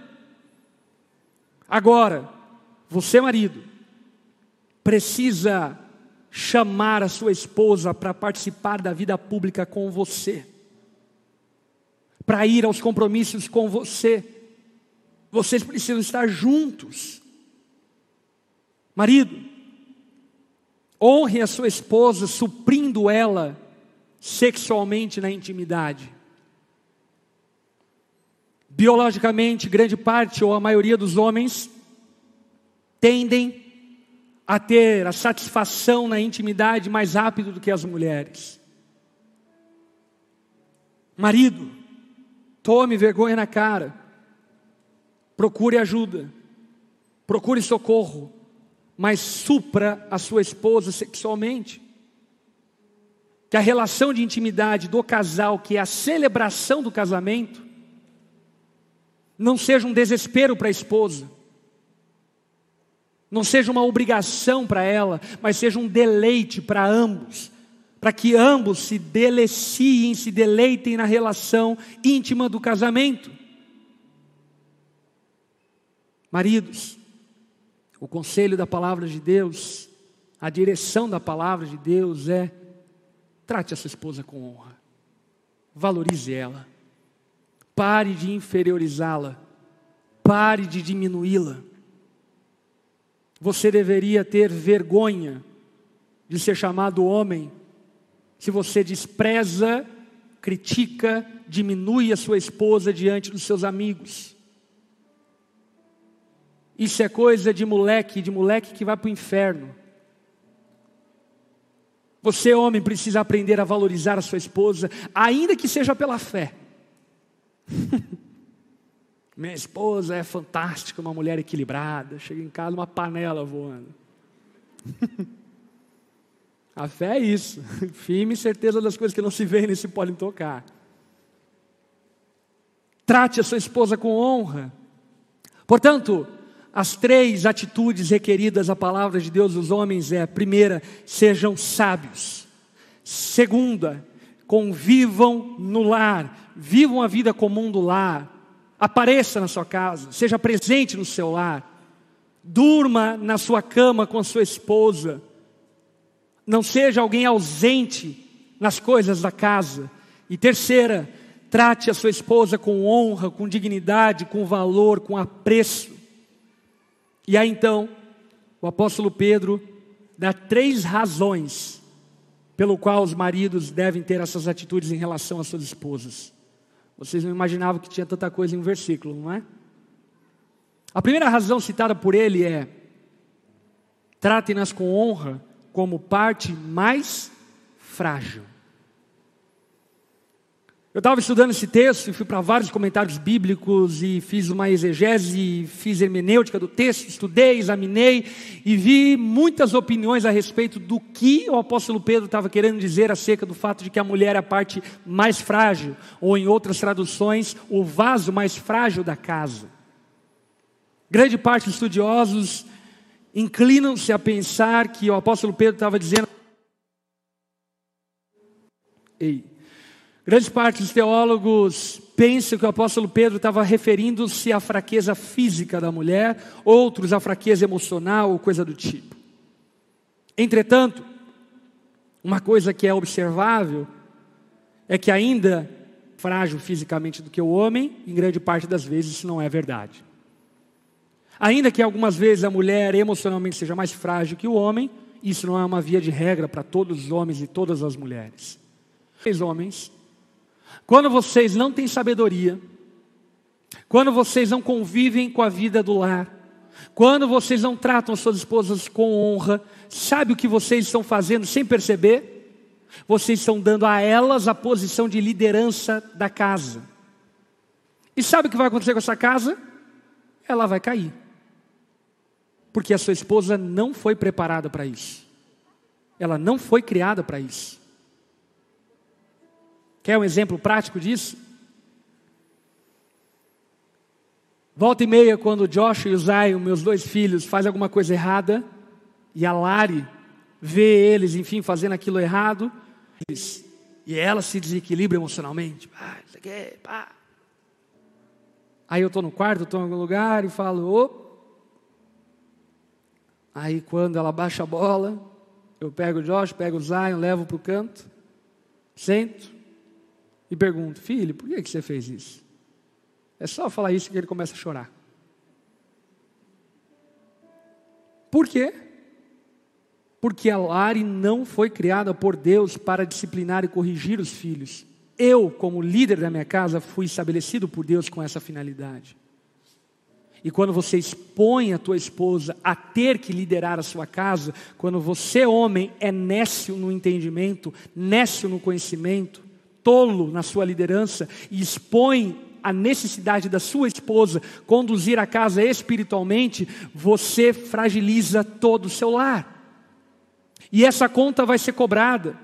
Agora, 1.68 2.30
você, 2.90 3.20
marido, 3.20 3.64
precisa 4.84 5.78
chamar 6.38 7.02
a 7.02 7.08
sua 7.08 7.32
esposa 7.32 7.94
para 7.94 8.14
participar 8.14 8.82
da 8.82 8.92
vida 8.92 9.18
pública 9.18 9.66
com 9.66 9.90
você, 9.90 10.46
para 12.26 12.46
ir 12.46 12.66
aos 12.66 12.82
compromissos 12.82 13.48
com 13.48 13.70
você. 13.70 14.22
Vocês 15.32 15.64
precisam 15.64 15.98
estar 15.98 16.28
juntos. 16.28 17.22
Marido, 18.94 19.34
honre 21.02 21.40
a 21.40 21.48
sua 21.48 21.70
esposa, 21.70 22.28
suprindo 22.28 23.10
ela 23.10 23.58
sexualmente 24.20 25.22
na 25.22 25.32
intimidade. 25.32 26.12
Biologicamente, 28.68 29.70
grande 29.70 29.96
parte 29.96 30.44
ou 30.44 30.54
a 30.54 30.60
maioria 30.60 30.98
dos 30.98 31.16
homens 31.16 31.70
tendem 33.00 33.65
a 34.48 34.60
ter 34.60 35.08
a 35.08 35.12
satisfação 35.12 36.08
na 36.08 36.20
intimidade 36.20 36.90
mais 36.90 37.16
rápido 37.16 37.52
do 37.52 37.60
que 37.60 37.72
as 37.72 37.84
mulheres. 37.84 38.60
Marido, 41.18 41.72
tome 42.62 42.98
vergonha 42.98 43.36
na 43.36 43.48
cara, 43.48 43.94
procure 45.36 45.78
ajuda, 45.78 46.32
procure 47.26 47.62
socorro, 47.62 48.32
mas 48.98 49.20
supra 49.20 50.06
a 50.12 50.18
sua 50.18 50.42
esposa 50.42 50.92
sexualmente. 50.92 51.82
Que 53.50 53.58
a 53.58 53.62
relação 53.62 54.14
de 54.14 54.24
intimidade 54.24 54.88
do 54.88 55.04
casal, 55.04 55.60
que 55.60 55.78
é 55.78 55.80
a 55.80 55.86
celebração 55.86 56.84
do 56.84 56.92
casamento, 56.92 57.66
não 59.38 59.58
seja 59.58 59.88
um 59.88 59.94
desespero 59.94 60.56
para 60.56 60.68
a 60.68 60.72
esposa, 60.72 61.30
não 63.30 63.44
seja 63.44 63.72
uma 63.72 63.84
obrigação 63.84 64.66
para 64.66 64.84
ela, 64.84 65.20
mas 65.42 65.58
seja 65.58 65.80
um 65.80 65.88
deleite 65.88 66.62
para 66.62 66.86
ambos, 66.86 67.52
para 68.00 68.14
que 68.14 68.36
ambos 68.36 68.80
se 68.80 69.00
deleciem, 69.00 70.14
se 70.14 70.32
deleitem 70.32 70.96
na 70.96 71.06
relação 71.06 71.78
íntima 72.04 72.48
do 72.48 72.60
casamento. 72.60 73.32
Maridos, 76.32 76.98
o 78.00 78.08
conselho 78.08 78.58
da 78.58 78.68
palavra 78.68 79.08
de 79.08 79.20
Deus, 79.20 79.90
a 80.40 80.50
direção 80.50 81.10
da 81.10 81.20
palavra 81.20 81.66
de 81.66 81.78
Deus 81.78 82.28
é: 82.28 82.52
trate 83.48 83.74
a 83.74 83.78
sua 83.78 83.88
esposa 83.88 84.24
com 84.24 84.44
honra, 84.44 84.78
valorize 85.74 86.34
ela, 86.34 86.68
pare 87.76 88.14
de 88.14 88.32
inferiorizá-la, 88.32 89.40
pare 90.22 90.66
de 90.68 90.82
diminuí-la. 90.82 91.58
Você 93.46 93.70
deveria 93.70 94.26
ter 94.26 94.50
vergonha 94.50 95.46
de 96.28 96.40
ser 96.40 96.56
chamado 96.56 97.06
homem 97.06 97.52
se 98.40 98.50
você 98.50 98.84
despreza, 98.84 99.86
critica, 100.42 101.24
diminui 101.48 102.12
a 102.12 102.18
sua 102.18 102.40
esposa 102.40 102.92
diante 102.92 103.30
dos 103.30 103.44
seus 103.44 103.64
amigos. 103.64 104.36
Isso 106.76 107.04
é 107.04 107.08
coisa 107.08 107.54
de 107.54 107.64
moleque, 107.68 108.20
de 108.20 108.32
moleque 108.32 108.74
que 108.74 108.84
vai 108.84 108.98
para 108.98 109.10
o 109.10 109.12
inferno. 109.12 109.76
Você, 112.24 112.52
homem, 112.52 112.82
precisa 112.82 113.20
aprender 113.20 113.62
a 113.62 113.64
valorizar 113.64 114.18
a 114.18 114.24
sua 114.24 114.40
esposa, 114.40 114.90
ainda 115.14 115.56
que 115.56 115.68
seja 115.68 115.96
pela 115.96 116.18
fé. 116.18 116.56
Minha 119.36 119.54
esposa 119.54 120.16
é 120.16 120.24
fantástica, 120.24 121.02
uma 121.02 121.14
mulher 121.14 121.38
equilibrada. 121.38 122.18
Chega 122.20 122.42
em 122.42 122.50
casa, 122.50 122.76
uma 122.76 122.88
panela 122.88 123.44
voando. 123.44 123.94
A 126.76 126.88
fé 126.88 127.18
é 127.18 127.20
isso. 127.20 127.62
Firme 127.94 128.36
certeza 128.36 128.82
das 128.82 128.96
coisas 128.98 129.14
que 129.14 129.22
não 129.22 129.32
se 129.32 129.46
veem 129.46 129.68
nem 129.68 129.76
se 129.76 129.88
podem 129.88 130.14
tocar. 130.14 130.64
Trate 133.06 133.40
a 133.40 133.44
sua 133.44 133.58
esposa 133.58 133.96
com 133.96 134.18
honra. 134.18 134.74
Portanto, 135.66 136.28
as 136.74 136.96
três 136.96 137.46
atitudes 137.46 138.10
requeridas 138.10 138.70
à 138.70 138.76
palavra 138.76 139.22
de 139.22 139.32
Deus 139.32 139.54
dos 139.54 139.72
homens 139.72 140.12
é: 140.12 140.26
primeira, 140.26 140.82
sejam 141.06 141.56
sábios. 141.56 142.46
Segunda, 143.04 144.06
convivam 144.48 145.56
no 145.58 145.84
lar, 145.84 146.52
vivam 146.56 147.02
a 147.02 147.08
vida 147.08 147.34
comum 147.34 147.72
do 147.72 147.80
lar 147.80 148.35
apareça 148.86 149.40
na 149.40 149.48
sua 149.48 149.66
casa, 149.66 150.12
seja 150.12 150.40
presente 150.40 150.96
no 150.96 151.06
seu 151.06 151.32
lar, 151.32 151.72
durma 152.44 153.18
na 153.18 153.38
sua 153.38 153.62
cama 153.62 154.06
com 154.06 154.20
a 154.20 154.24
sua 154.24 154.44
esposa, 154.44 155.22
não 156.46 156.62
seja 156.62 157.02
alguém 157.02 157.26
ausente 157.26 158.24
nas 158.60 158.80
coisas 158.80 159.22
da 159.22 159.32
casa. 159.32 159.90
E 160.30 160.38
terceira, 160.38 161.10
trate 161.50 161.90
a 161.90 161.94
sua 161.94 162.10
esposa 162.10 162.58
com 162.58 162.86
honra, 162.86 163.32
com 163.32 163.48
dignidade, 163.48 164.26
com 164.26 164.46
valor, 164.46 165.00
com 165.00 165.18
apreço. 165.18 165.92
E 167.28 167.36
aí 167.36 167.50
então, 167.50 167.90
o 168.62 168.68
apóstolo 168.68 169.10
Pedro 169.10 169.62
dá 170.16 170.32
três 170.32 170.84
razões 170.84 171.82
pelo 172.56 172.78
qual 172.78 173.04
os 173.04 173.14
maridos 173.14 173.72
devem 173.72 174.04
ter 174.04 174.22
essas 174.22 174.48
atitudes 174.48 174.92
em 174.92 174.98
relação 174.98 175.40
às 175.40 175.48
suas 175.48 175.64
esposas. 175.64 176.35
Vocês 176.98 177.24
não 177.24 177.32
imaginavam 177.32 177.80
que 177.80 177.90
tinha 177.90 178.06
tanta 178.06 178.32
coisa 178.32 178.56
em 178.56 178.60
um 178.60 178.62
versículo, 178.62 179.16
não 179.16 179.32
é? 179.32 179.44
A 180.94 181.02
primeira 181.02 181.28
razão 181.28 181.60
citada 181.60 181.94
por 181.94 182.16
ele 182.16 182.44
é: 182.44 182.70
tratem-nas 184.20 184.72
com 184.72 184.94
honra 184.94 185.44
como 185.74 186.00
parte 186.00 186.54
mais 186.54 187.30
frágil. 187.78 188.44
Eu 190.96 191.00
estava 191.00 191.20
estudando 191.20 191.52
esse 191.52 191.68
texto 191.68 192.10
e 192.10 192.14
fui 192.14 192.26
para 192.26 192.40
vários 192.40 192.72
comentários 192.72 193.18
bíblicos 193.18 194.02
e 194.02 194.22
fiz 194.22 194.50
uma 194.50 194.70
exegese, 194.70 195.68
fiz 195.68 196.00
hermenêutica 196.00 196.58
do 196.58 196.70
texto, 196.70 197.10
estudei, 197.10 197.60
examinei 197.60 198.26
e 198.64 198.78
vi 198.78 199.18
muitas 199.18 199.74
opiniões 199.74 200.24
a 200.24 200.30
respeito 200.30 200.80
do 200.80 200.98
que 200.98 201.50
o 201.50 201.58
apóstolo 201.58 202.00
Pedro 202.00 202.28
estava 202.28 202.50
querendo 202.50 202.80
dizer 202.80 203.12
acerca 203.12 203.46
do 203.46 203.54
fato 203.54 203.84
de 203.84 203.90
que 203.90 204.00
a 204.00 204.06
mulher 204.06 204.38
é 204.38 204.40
a 204.40 204.42
parte 204.42 204.82
mais 205.06 205.42
frágil, 205.42 205.98
ou 206.22 206.38
em 206.38 206.48
outras 206.48 206.80
traduções, 206.80 207.58
o 207.70 207.84
vaso 207.84 208.32
mais 208.32 208.56
frágil 208.56 209.04
da 209.04 209.18
casa. 209.18 209.68
Grande 211.12 211.38
parte 211.38 211.66
dos 211.66 211.74
estudiosos 211.74 212.66
inclinam-se 213.34 214.14
a 214.14 214.18
pensar 214.18 214.88
que 214.88 215.10
o 215.10 215.16
apóstolo 215.16 215.52
Pedro 215.52 215.76
estava 215.76 216.00
dizendo 216.00 216.30
Ei. 219.20 219.55
Grandes 220.26 220.50
partes 220.50 220.82
dos 220.82 220.92
teólogos 220.92 222.02
pensam 222.16 222.58
que 222.58 222.66
o 222.66 222.70
apóstolo 222.70 223.08
Pedro 223.08 223.38
estava 223.38 223.62
referindo-se 223.62 224.52
à 224.52 224.60
fraqueza 224.60 225.14
física 225.14 225.80
da 225.80 225.92
mulher, 225.92 226.42
outros 226.64 227.14
à 227.14 227.20
fraqueza 227.20 227.66
emocional 227.66 228.32
ou 228.32 228.40
coisa 228.40 228.66
do 228.66 228.74
tipo. 228.74 229.16
Entretanto, 230.36 231.04
uma 232.24 232.40
coisa 232.40 232.74
que 232.74 232.88
é 232.88 232.94
observável 232.94 233.86
é 234.90 234.98
que 234.98 235.12
ainda 235.12 235.70
frágil 236.18 236.58
fisicamente 236.58 237.22
do 237.22 237.30
que 237.30 237.40
o 237.40 237.50
homem, 237.50 237.98
em 238.08 238.16
grande 238.16 238.40
parte 238.40 238.66
das 238.66 238.84
vezes 238.84 239.12
isso 239.12 239.28
não 239.28 239.40
é 239.40 239.48
verdade. 239.48 240.04
Ainda 241.40 241.70
que 241.70 241.84
algumas 241.84 242.16
vezes 242.16 242.44
a 242.44 242.50
mulher 242.50 242.96
emocionalmente 242.96 243.58
seja 243.58 243.76
mais 243.76 243.92
frágil 243.92 244.38
que 244.38 244.48
o 244.48 244.54
homem, 244.54 244.90
isso 245.22 245.46
não 245.46 245.60
é 245.60 245.64
uma 245.64 245.82
via 245.82 246.02
de 246.02 246.10
regra 246.10 246.48
para 246.48 246.64
todos 246.64 247.06
os 247.06 247.12
homens 247.12 247.42
e 247.42 247.48
todas 247.48 247.84
as 247.84 247.96
mulheres. 247.96 248.60
Os 249.24 249.42
homens, 249.42 249.92
quando 250.86 251.10
vocês 251.10 251.56
não 251.56 251.72
têm 251.72 251.88
sabedoria, 251.88 252.60
quando 253.90 254.12
vocês 254.12 254.52
não 254.52 254.62
convivem 254.62 255.30
com 255.30 255.42
a 255.42 255.50
vida 255.50 255.82
do 255.82 255.98
lar, 255.98 256.32
quando 256.94 257.28
vocês 257.28 257.62
não 257.62 257.76
tratam 257.76 258.16
suas 258.16 258.38
esposas 258.38 258.88
com 258.88 259.14
honra, 259.14 259.62
sabe 259.90 260.34
o 260.34 260.36
que 260.36 260.48
vocês 260.48 260.86
estão 260.86 261.04
fazendo 261.04 261.46
sem 261.46 261.66
perceber? 261.66 262.36
Vocês 263.08 263.40
estão 263.40 263.60
dando 263.60 263.86
a 263.86 264.00
elas 264.00 264.48
a 264.48 264.56
posição 264.56 265.10
de 265.10 265.20
liderança 265.20 266.02
da 266.14 266.30
casa. 266.30 266.82
E 268.16 268.24
sabe 268.24 268.48
o 268.48 268.52
que 268.52 268.58
vai 268.58 268.68
acontecer 268.68 268.94
com 268.94 269.00
essa 269.00 269.16
casa? 269.16 269.58
Ela 270.48 270.66
vai 270.66 270.80
cair. 270.80 271.12
Porque 272.72 272.94
a 272.94 272.98
sua 272.98 273.14
esposa 273.14 273.58
não 273.58 273.94
foi 273.94 274.16
preparada 274.16 274.70
para 274.70 274.86
isso. 274.86 275.26
Ela 276.20 276.38
não 276.38 276.58
foi 276.58 276.82
criada 276.82 277.24
para 277.24 277.40
isso. 277.40 277.80
Quer 280.06 280.20
um 280.20 280.24
exemplo 280.24 280.60
prático 280.60 281.00
disso? 281.00 281.36
Volta 284.76 285.04
e 285.04 285.08
meia, 285.08 285.36
quando 285.36 285.68
Josh 285.68 286.06
e 286.06 286.10
o 286.10 286.18
Zion, 286.20 286.60
meus 286.60 286.84
dois 286.84 287.04
filhos, 287.08 287.44
fazem 287.44 287.70
alguma 287.70 287.90
coisa 287.90 288.14
errada, 288.14 288.64
e 289.34 289.48
a 289.48 289.52
Lari 289.52 290.08
vê 290.62 291.12
eles, 291.12 291.34
enfim, 291.34 291.64
fazendo 291.64 291.94
aquilo 291.94 292.20
errado, 292.20 292.72
e 294.06 294.14
ela 294.14 294.44
se 294.44 294.60
desequilibra 294.60 295.18
emocionalmente. 295.18 295.88
Pá, 295.88 296.20
isso 296.24 296.38
aqui, 296.38 296.78
pá. 296.84 297.08
Aí 298.88 299.02
eu 299.02 299.08
estou 299.08 299.24
no 299.24 299.32
quarto, 299.32 299.64
estou 299.64 299.80
em 299.80 299.84
algum 299.86 299.96
lugar 299.96 300.46
e 300.46 300.50
falo, 300.50 300.88
ô. 300.88 301.26
Aí 303.56 303.82
quando 303.82 304.20
ela 304.20 304.32
baixa 304.32 304.62
a 304.62 304.68
bola, 304.68 305.20
eu 305.82 305.92
pego 305.92 306.20
o 306.20 306.24
Josh, 306.24 306.52
pego 306.52 306.78
o 306.78 306.80
Zion, 306.80 307.18
levo 307.18 307.44
para 307.48 307.56
o 307.56 307.60
canto, 307.60 308.06
sento 308.96 309.55
e 310.50 310.56
pergunto, 310.56 311.02
filho, 311.02 311.34
por 311.34 311.48
que, 311.50 311.62
que 311.62 311.70
você 311.70 311.82
fez 311.82 312.08
isso? 312.10 312.44
É 313.40 313.48
só 313.48 313.70
falar 313.70 313.92
isso 313.92 314.10
que 314.10 314.18
ele 314.18 314.28
começa 314.28 314.54
a 314.54 314.58
chorar. 314.58 314.92
Por 318.32 318.48
quê? 318.48 318.74
porque 320.26 320.50
a 320.50 320.58
Lari 320.58 321.04
não 321.04 321.46
foi 321.46 321.70
criada 321.70 322.12
por 322.12 322.36
Deus 322.36 322.78
para 322.78 323.06
disciplinar 323.06 323.64
e 323.64 323.68
corrigir 323.68 324.20
os 324.20 324.32
filhos. 324.32 324.84
Eu, 325.16 325.52
como 325.52 325.80
líder 325.80 326.20
da 326.20 326.32
minha 326.32 326.44
casa, 326.44 326.82
fui 326.82 327.06
estabelecido 327.06 327.68
por 327.68 327.86
Deus 327.86 328.10
com 328.10 328.24
essa 328.24 328.40
finalidade. 328.40 329.16
E 330.44 330.50
quando 330.50 330.74
você 330.74 330.98
expõe 330.98 331.74
a 331.74 331.78
tua 331.78 331.96
esposa 331.96 332.58
a 332.64 332.76
ter 332.76 333.20
que 333.20 333.32
liderar 333.32 333.78
a 333.78 333.84
sua 333.84 334.08
casa, 334.08 334.52
quando 334.80 335.00
você, 335.00 335.46
homem, 335.46 335.92
é 336.00 336.12
nécio 336.12 336.76
no 336.76 336.92
entendimento, 336.92 337.72
nécio 337.96 338.50
no 338.50 338.60
conhecimento, 338.60 339.44
tolo 339.86 340.32
na 340.32 340.42
sua 340.42 340.66
liderança 340.66 341.30
e 341.52 341.62
expõe 341.62 342.36
a 342.64 342.74
necessidade 342.74 343.48
da 343.48 343.60
sua 343.60 343.88
esposa 343.88 344.42
conduzir 344.66 345.20
a 345.20 345.28
casa 345.28 345.64
espiritualmente, 345.64 346.68
você 346.96 347.54
fragiliza 347.54 348.44
todo 348.44 348.88
o 348.88 348.90
seu 348.90 349.12
lar. 349.12 349.54
E 350.72 350.84
essa 350.84 351.08
conta 351.08 351.46
vai 351.46 351.60
ser 351.60 351.74
cobrada. 351.74 352.36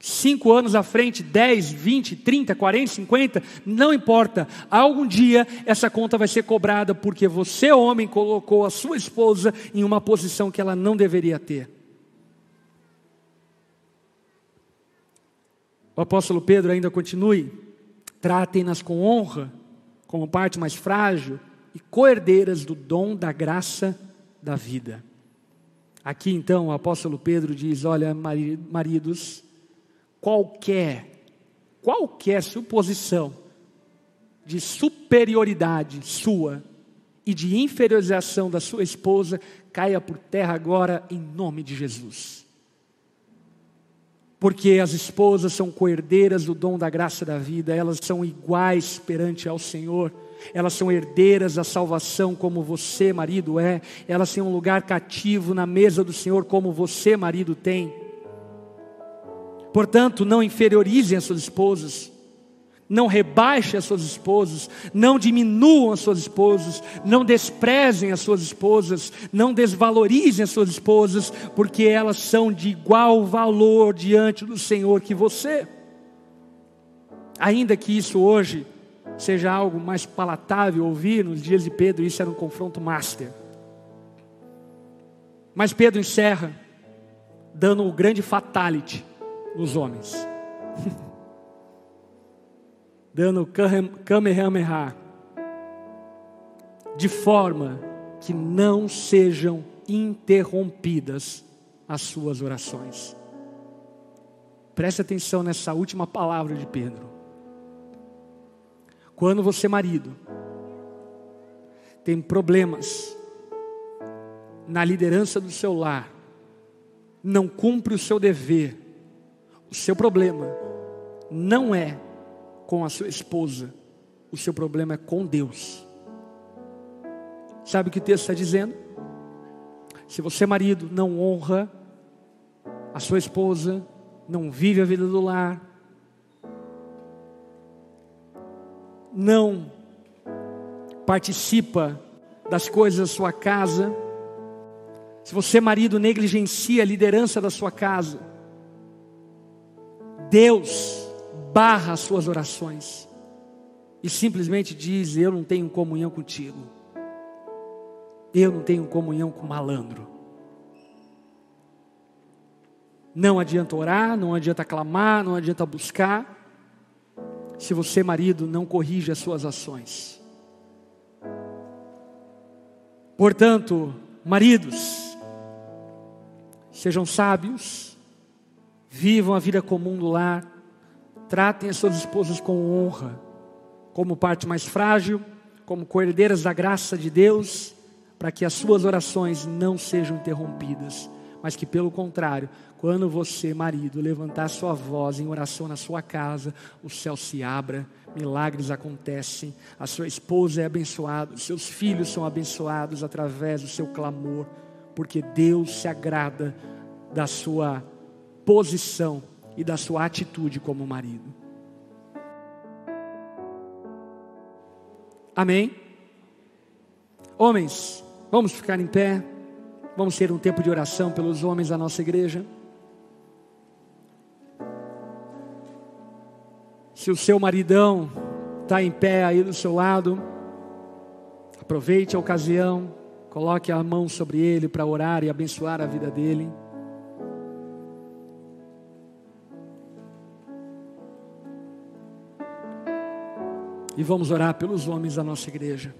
Cinco 0.00 0.50
anos 0.50 0.74
à 0.74 0.82
frente, 0.82 1.22
10, 1.22 1.72
20, 1.72 2.16
30, 2.16 2.54
40, 2.54 2.86
50, 2.92 3.42
não 3.66 3.92
importa. 3.92 4.48
Algum 4.70 5.06
dia 5.06 5.46
essa 5.66 5.90
conta 5.90 6.16
vai 6.16 6.28
ser 6.28 6.44
cobrada 6.44 6.94
porque 6.94 7.28
você, 7.28 7.70
homem, 7.70 8.08
colocou 8.08 8.64
a 8.64 8.70
sua 8.70 8.96
esposa 8.96 9.52
em 9.74 9.84
uma 9.84 10.00
posição 10.00 10.50
que 10.50 10.60
ela 10.60 10.74
não 10.74 10.96
deveria 10.96 11.38
ter. 11.38 11.77
O 15.98 16.00
apóstolo 16.00 16.40
Pedro 16.40 16.70
ainda 16.70 16.88
continue: 16.92 17.50
tratem-nas 18.20 18.80
com 18.80 19.02
honra, 19.02 19.52
como 20.06 20.28
parte 20.28 20.56
mais 20.56 20.72
frágil 20.72 21.40
e 21.74 21.80
coerdeiras 21.80 22.64
do 22.64 22.76
dom 22.76 23.16
da 23.16 23.32
graça 23.32 23.98
da 24.40 24.54
vida. 24.54 25.02
Aqui 26.04 26.30
então 26.30 26.68
o 26.68 26.72
apóstolo 26.72 27.18
Pedro 27.18 27.52
diz: 27.52 27.84
Olha, 27.84 28.14
maridos, 28.14 29.42
qualquer, 30.20 31.24
qualquer 31.82 32.44
suposição 32.44 33.34
de 34.46 34.60
superioridade 34.60 36.06
sua 36.06 36.62
e 37.26 37.34
de 37.34 37.56
inferiorização 37.56 38.48
da 38.48 38.60
sua 38.60 38.84
esposa 38.84 39.40
caia 39.72 40.00
por 40.00 40.16
terra 40.16 40.54
agora 40.54 41.04
em 41.10 41.18
nome 41.18 41.64
de 41.64 41.74
Jesus. 41.74 42.47
Porque 44.40 44.78
as 44.82 44.92
esposas 44.92 45.52
são 45.52 45.70
coerdeiras 45.70 46.44
do 46.44 46.54
dom 46.54 46.78
da 46.78 46.88
graça 46.88 47.24
da 47.24 47.38
vida, 47.38 47.74
elas 47.74 47.98
são 48.02 48.24
iguais 48.24 49.00
perante 49.04 49.48
ao 49.48 49.58
Senhor 49.58 50.12
elas 50.54 50.72
são 50.72 50.90
herdeiras 50.90 51.54
da 51.54 51.64
salvação, 51.64 52.34
como 52.34 52.62
você, 52.62 53.12
marido, 53.12 53.58
é, 53.58 53.80
elas 54.06 54.32
têm 54.32 54.42
um 54.42 54.52
lugar 54.52 54.82
cativo 54.82 55.54
na 55.54 55.66
mesa 55.66 56.04
do 56.04 56.12
Senhor, 56.12 56.44
como 56.44 56.72
você, 56.72 57.16
marido, 57.16 57.54
tem. 57.54 57.92
Portanto, 59.72 60.24
não 60.24 60.42
inferiorizem 60.42 61.18
as 61.18 61.24
suas 61.24 61.40
esposas, 61.40 62.10
não 62.88 63.06
rebaixem 63.06 63.76
as 63.76 63.84
suas 63.84 64.02
esposas, 64.02 64.70
não 64.94 65.18
diminuam 65.18 65.92
as 65.92 66.00
suas 66.00 66.18
esposas, 66.18 66.82
não 67.04 67.24
desprezem 67.24 68.12
as 68.12 68.20
suas 68.20 68.40
esposas, 68.40 69.12
não 69.32 69.52
desvalorizem 69.52 70.42
as 70.42 70.50
suas 70.50 70.70
esposas, 70.70 71.30
porque 71.54 71.84
elas 71.84 72.18
são 72.18 72.50
de 72.50 72.70
igual 72.70 73.24
valor 73.26 73.92
diante 73.92 74.44
do 74.44 74.56
Senhor 74.56 75.00
que 75.00 75.14
você. 75.14 75.68
Ainda 77.38 77.76
que 77.76 77.96
isso 77.96 78.18
hoje 78.20 78.66
seja 79.18 79.52
algo 79.52 79.78
mais 79.78 80.06
palatável 80.06 80.86
ouvir, 80.86 81.24
nos 81.24 81.42
dias 81.42 81.64
de 81.64 81.70
Pedro 81.70 82.04
isso 82.04 82.22
era 82.22 82.30
um 82.30 82.34
confronto 82.34 82.80
master. 82.80 83.28
Mas 85.54 85.72
Pedro 85.72 86.00
encerra 86.00 86.52
dando 87.52 87.84
o 87.84 87.92
grande 87.92 88.22
fatality 88.22 89.04
nos 89.56 89.76
homens. 89.76 90.14
dando 93.12 93.48
Kamehameha. 94.04 94.94
De 96.96 97.08
forma 97.08 97.80
que 98.20 98.34
não 98.34 98.88
sejam 98.88 99.64
interrompidas 99.88 101.44
as 101.88 102.02
suas 102.02 102.42
orações. 102.42 103.16
Preste 104.74 105.00
atenção 105.00 105.42
nessa 105.42 105.72
última 105.72 106.06
palavra 106.06 106.54
de 106.54 106.66
Pedro. 106.66 107.08
Quando 109.16 109.42
você, 109.42 109.66
marido, 109.66 110.14
tem 112.04 112.20
problemas 112.20 113.16
na 114.68 114.84
liderança 114.84 115.40
do 115.40 115.50
seu 115.50 115.72
lar, 115.72 116.12
não 117.22 117.48
cumpre 117.48 117.94
o 117.94 117.98
seu 117.98 118.20
dever, 118.20 118.76
o 119.70 119.74
seu 119.74 119.96
problema 119.96 120.46
não 121.30 121.74
é 121.74 121.98
com 122.68 122.84
a 122.84 122.90
sua 122.90 123.08
esposa, 123.08 123.72
o 124.30 124.36
seu 124.36 124.52
problema 124.52 124.92
é 124.92 124.98
com 124.98 125.24
Deus. 125.24 125.88
Sabe 127.64 127.88
o 127.88 127.90
que 127.90 127.98
o 127.98 128.02
texto 128.02 128.24
está 128.24 128.34
dizendo? 128.34 128.74
Se 130.06 130.20
você, 130.20 130.44
marido, 130.44 130.86
não 130.92 131.18
honra 131.18 131.66
a 132.92 133.00
sua 133.00 133.16
esposa, 133.16 133.82
não 134.28 134.50
vive 134.50 134.82
a 134.82 134.84
vida 134.84 135.06
do 135.06 135.18
lar, 135.18 135.66
não 139.14 139.72
participa 141.06 141.98
das 142.50 142.68
coisas 142.68 143.00
da 143.00 143.06
sua 143.06 143.32
casa, 143.32 143.90
se 145.24 145.34
você, 145.34 145.58
marido, 145.58 145.98
negligencia 145.98 146.82
a 146.82 146.86
liderança 146.86 147.40
da 147.40 147.48
sua 147.48 147.70
casa, 147.70 148.20
Deus 150.28 151.07
barra 151.52 151.92
as 151.92 152.00
suas 152.00 152.28
orações 152.28 153.08
e 154.02 154.08
simplesmente 154.08 154.74
diz: 154.74 155.16
Eu 155.16 155.32
não 155.32 155.44
tenho 155.44 155.68
comunhão 155.68 156.10
contigo, 156.10 156.58
eu 158.34 158.52
não 158.52 158.62
tenho 158.62 158.86
comunhão 158.86 159.30
com 159.30 159.46
malandro. 159.46 160.06
Não 163.14 163.40
adianta 163.40 163.74
orar, 163.74 164.16
não 164.16 164.34
adianta 164.34 164.64
clamar, 164.64 165.24
não 165.24 165.34
adianta 165.34 165.66
buscar, 165.66 166.38
se 167.58 167.74
você, 167.74 168.02
marido, 168.02 168.46
não 168.46 168.64
corrige 168.64 169.10
as 169.10 169.18
suas 169.18 169.44
ações. 169.44 170.22
Portanto, 173.16 173.92
maridos, 174.24 175.16
sejam 176.70 177.04
sábios, 177.04 177.96
vivam 178.88 179.34
a 179.34 179.40
vida 179.40 179.60
comum 179.60 179.96
do 179.96 180.06
lar, 180.06 180.57
tratem 181.28 181.68
as 181.68 181.76
suas 181.76 181.96
esposas 181.96 182.40
com 182.40 182.72
honra, 182.72 183.20
como 183.92 184.16
parte 184.16 184.46
mais 184.46 184.64
frágil, 184.64 185.20
como 185.66 185.84
coerdeiras 185.84 186.42
da 186.42 186.52
graça 186.52 186.96
de 186.96 187.10
Deus, 187.10 187.74
para 188.18 188.32
que 188.32 188.44
as 188.44 188.52
suas 188.52 188.84
orações 188.84 189.46
não 189.46 189.76
sejam 189.76 190.16
interrompidas, 190.16 191.08
mas 191.42 191.54
que, 191.54 191.66
pelo 191.66 191.90
contrário, 191.90 192.48
quando 192.78 193.08
você, 193.08 193.52
marido, 193.52 194.00
levantar 194.00 194.48
sua 194.48 194.72
voz 194.72 195.20
em 195.20 195.28
oração 195.28 195.68
na 195.68 195.76
sua 195.76 196.00
casa, 196.00 196.54
o 196.82 196.88
céu 196.88 197.16
se 197.16 197.42
abra, 197.42 197.86
milagres 198.16 198.70
acontecem, 198.70 199.54
a 199.78 199.86
sua 199.86 200.06
esposa 200.06 200.62
é 200.62 200.64
abençoada, 200.64 201.34
os 201.34 201.42
seus 201.42 201.68
filhos 201.68 202.08
são 202.08 202.24
abençoados 202.24 203.04
através 203.04 203.62
do 203.62 203.68
seu 203.68 203.86
clamor, 203.88 204.46
porque 204.94 205.22
Deus 205.22 205.80
se 205.80 205.86
agrada 205.86 206.56
da 207.12 207.26
sua 207.26 207.84
posição 208.44 209.22
e 209.58 209.64
da 209.64 209.76
sua 209.76 210.04
atitude 210.04 210.60
como 210.60 210.86
marido. 210.86 211.34
Amém? 215.34 215.74
Homens, 217.36 218.04
vamos 218.30 218.52
ficar 218.52 218.78
em 218.78 218.86
pé, 218.86 219.20
vamos 219.96 220.16
ter 220.16 220.30
um 220.30 220.38
tempo 220.38 220.62
de 220.62 220.70
oração 220.70 221.10
pelos 221.10 221.42
homens 221.42 221.70
da 221.70 221.76
nossa 221.76 222.00
igreja. 222.00 222.46
Se 226.94 227.10
o 227.10 227.16
seu 227.16 227.40
maridão 227.40 228.08
está 228.62 228.80
em 228.80 228.92
pé 228.92 229.24
aí 229.24 229.42
do 229.42 229.52
seu 229.52 229.74
lado, 229.74 230.22
aproveite 231.60 232.14
a 232.14 232.18
ocasião, 232.20 232.94
coloque 233.28 233.72
a 233.72 233.82
mão 233.82 234.08
sobre 234.08 234.38
ele 234.38 234.68
para 234.68 234.86
orar 234.86 235.24
e 235.24 235.28
abençoar 235.28 235.80
a 235.80 235.86
vida 235.86 236.12
dele. 236.12 236.48
E 243.98 244.04
vamos 244.04 244.30
orar 244.30 244.54
pelos 244.54 244.86
homens 244.86 245.16
da 245.16 245.24
nossa 245.24 245.50
igreja. 245.50 245.92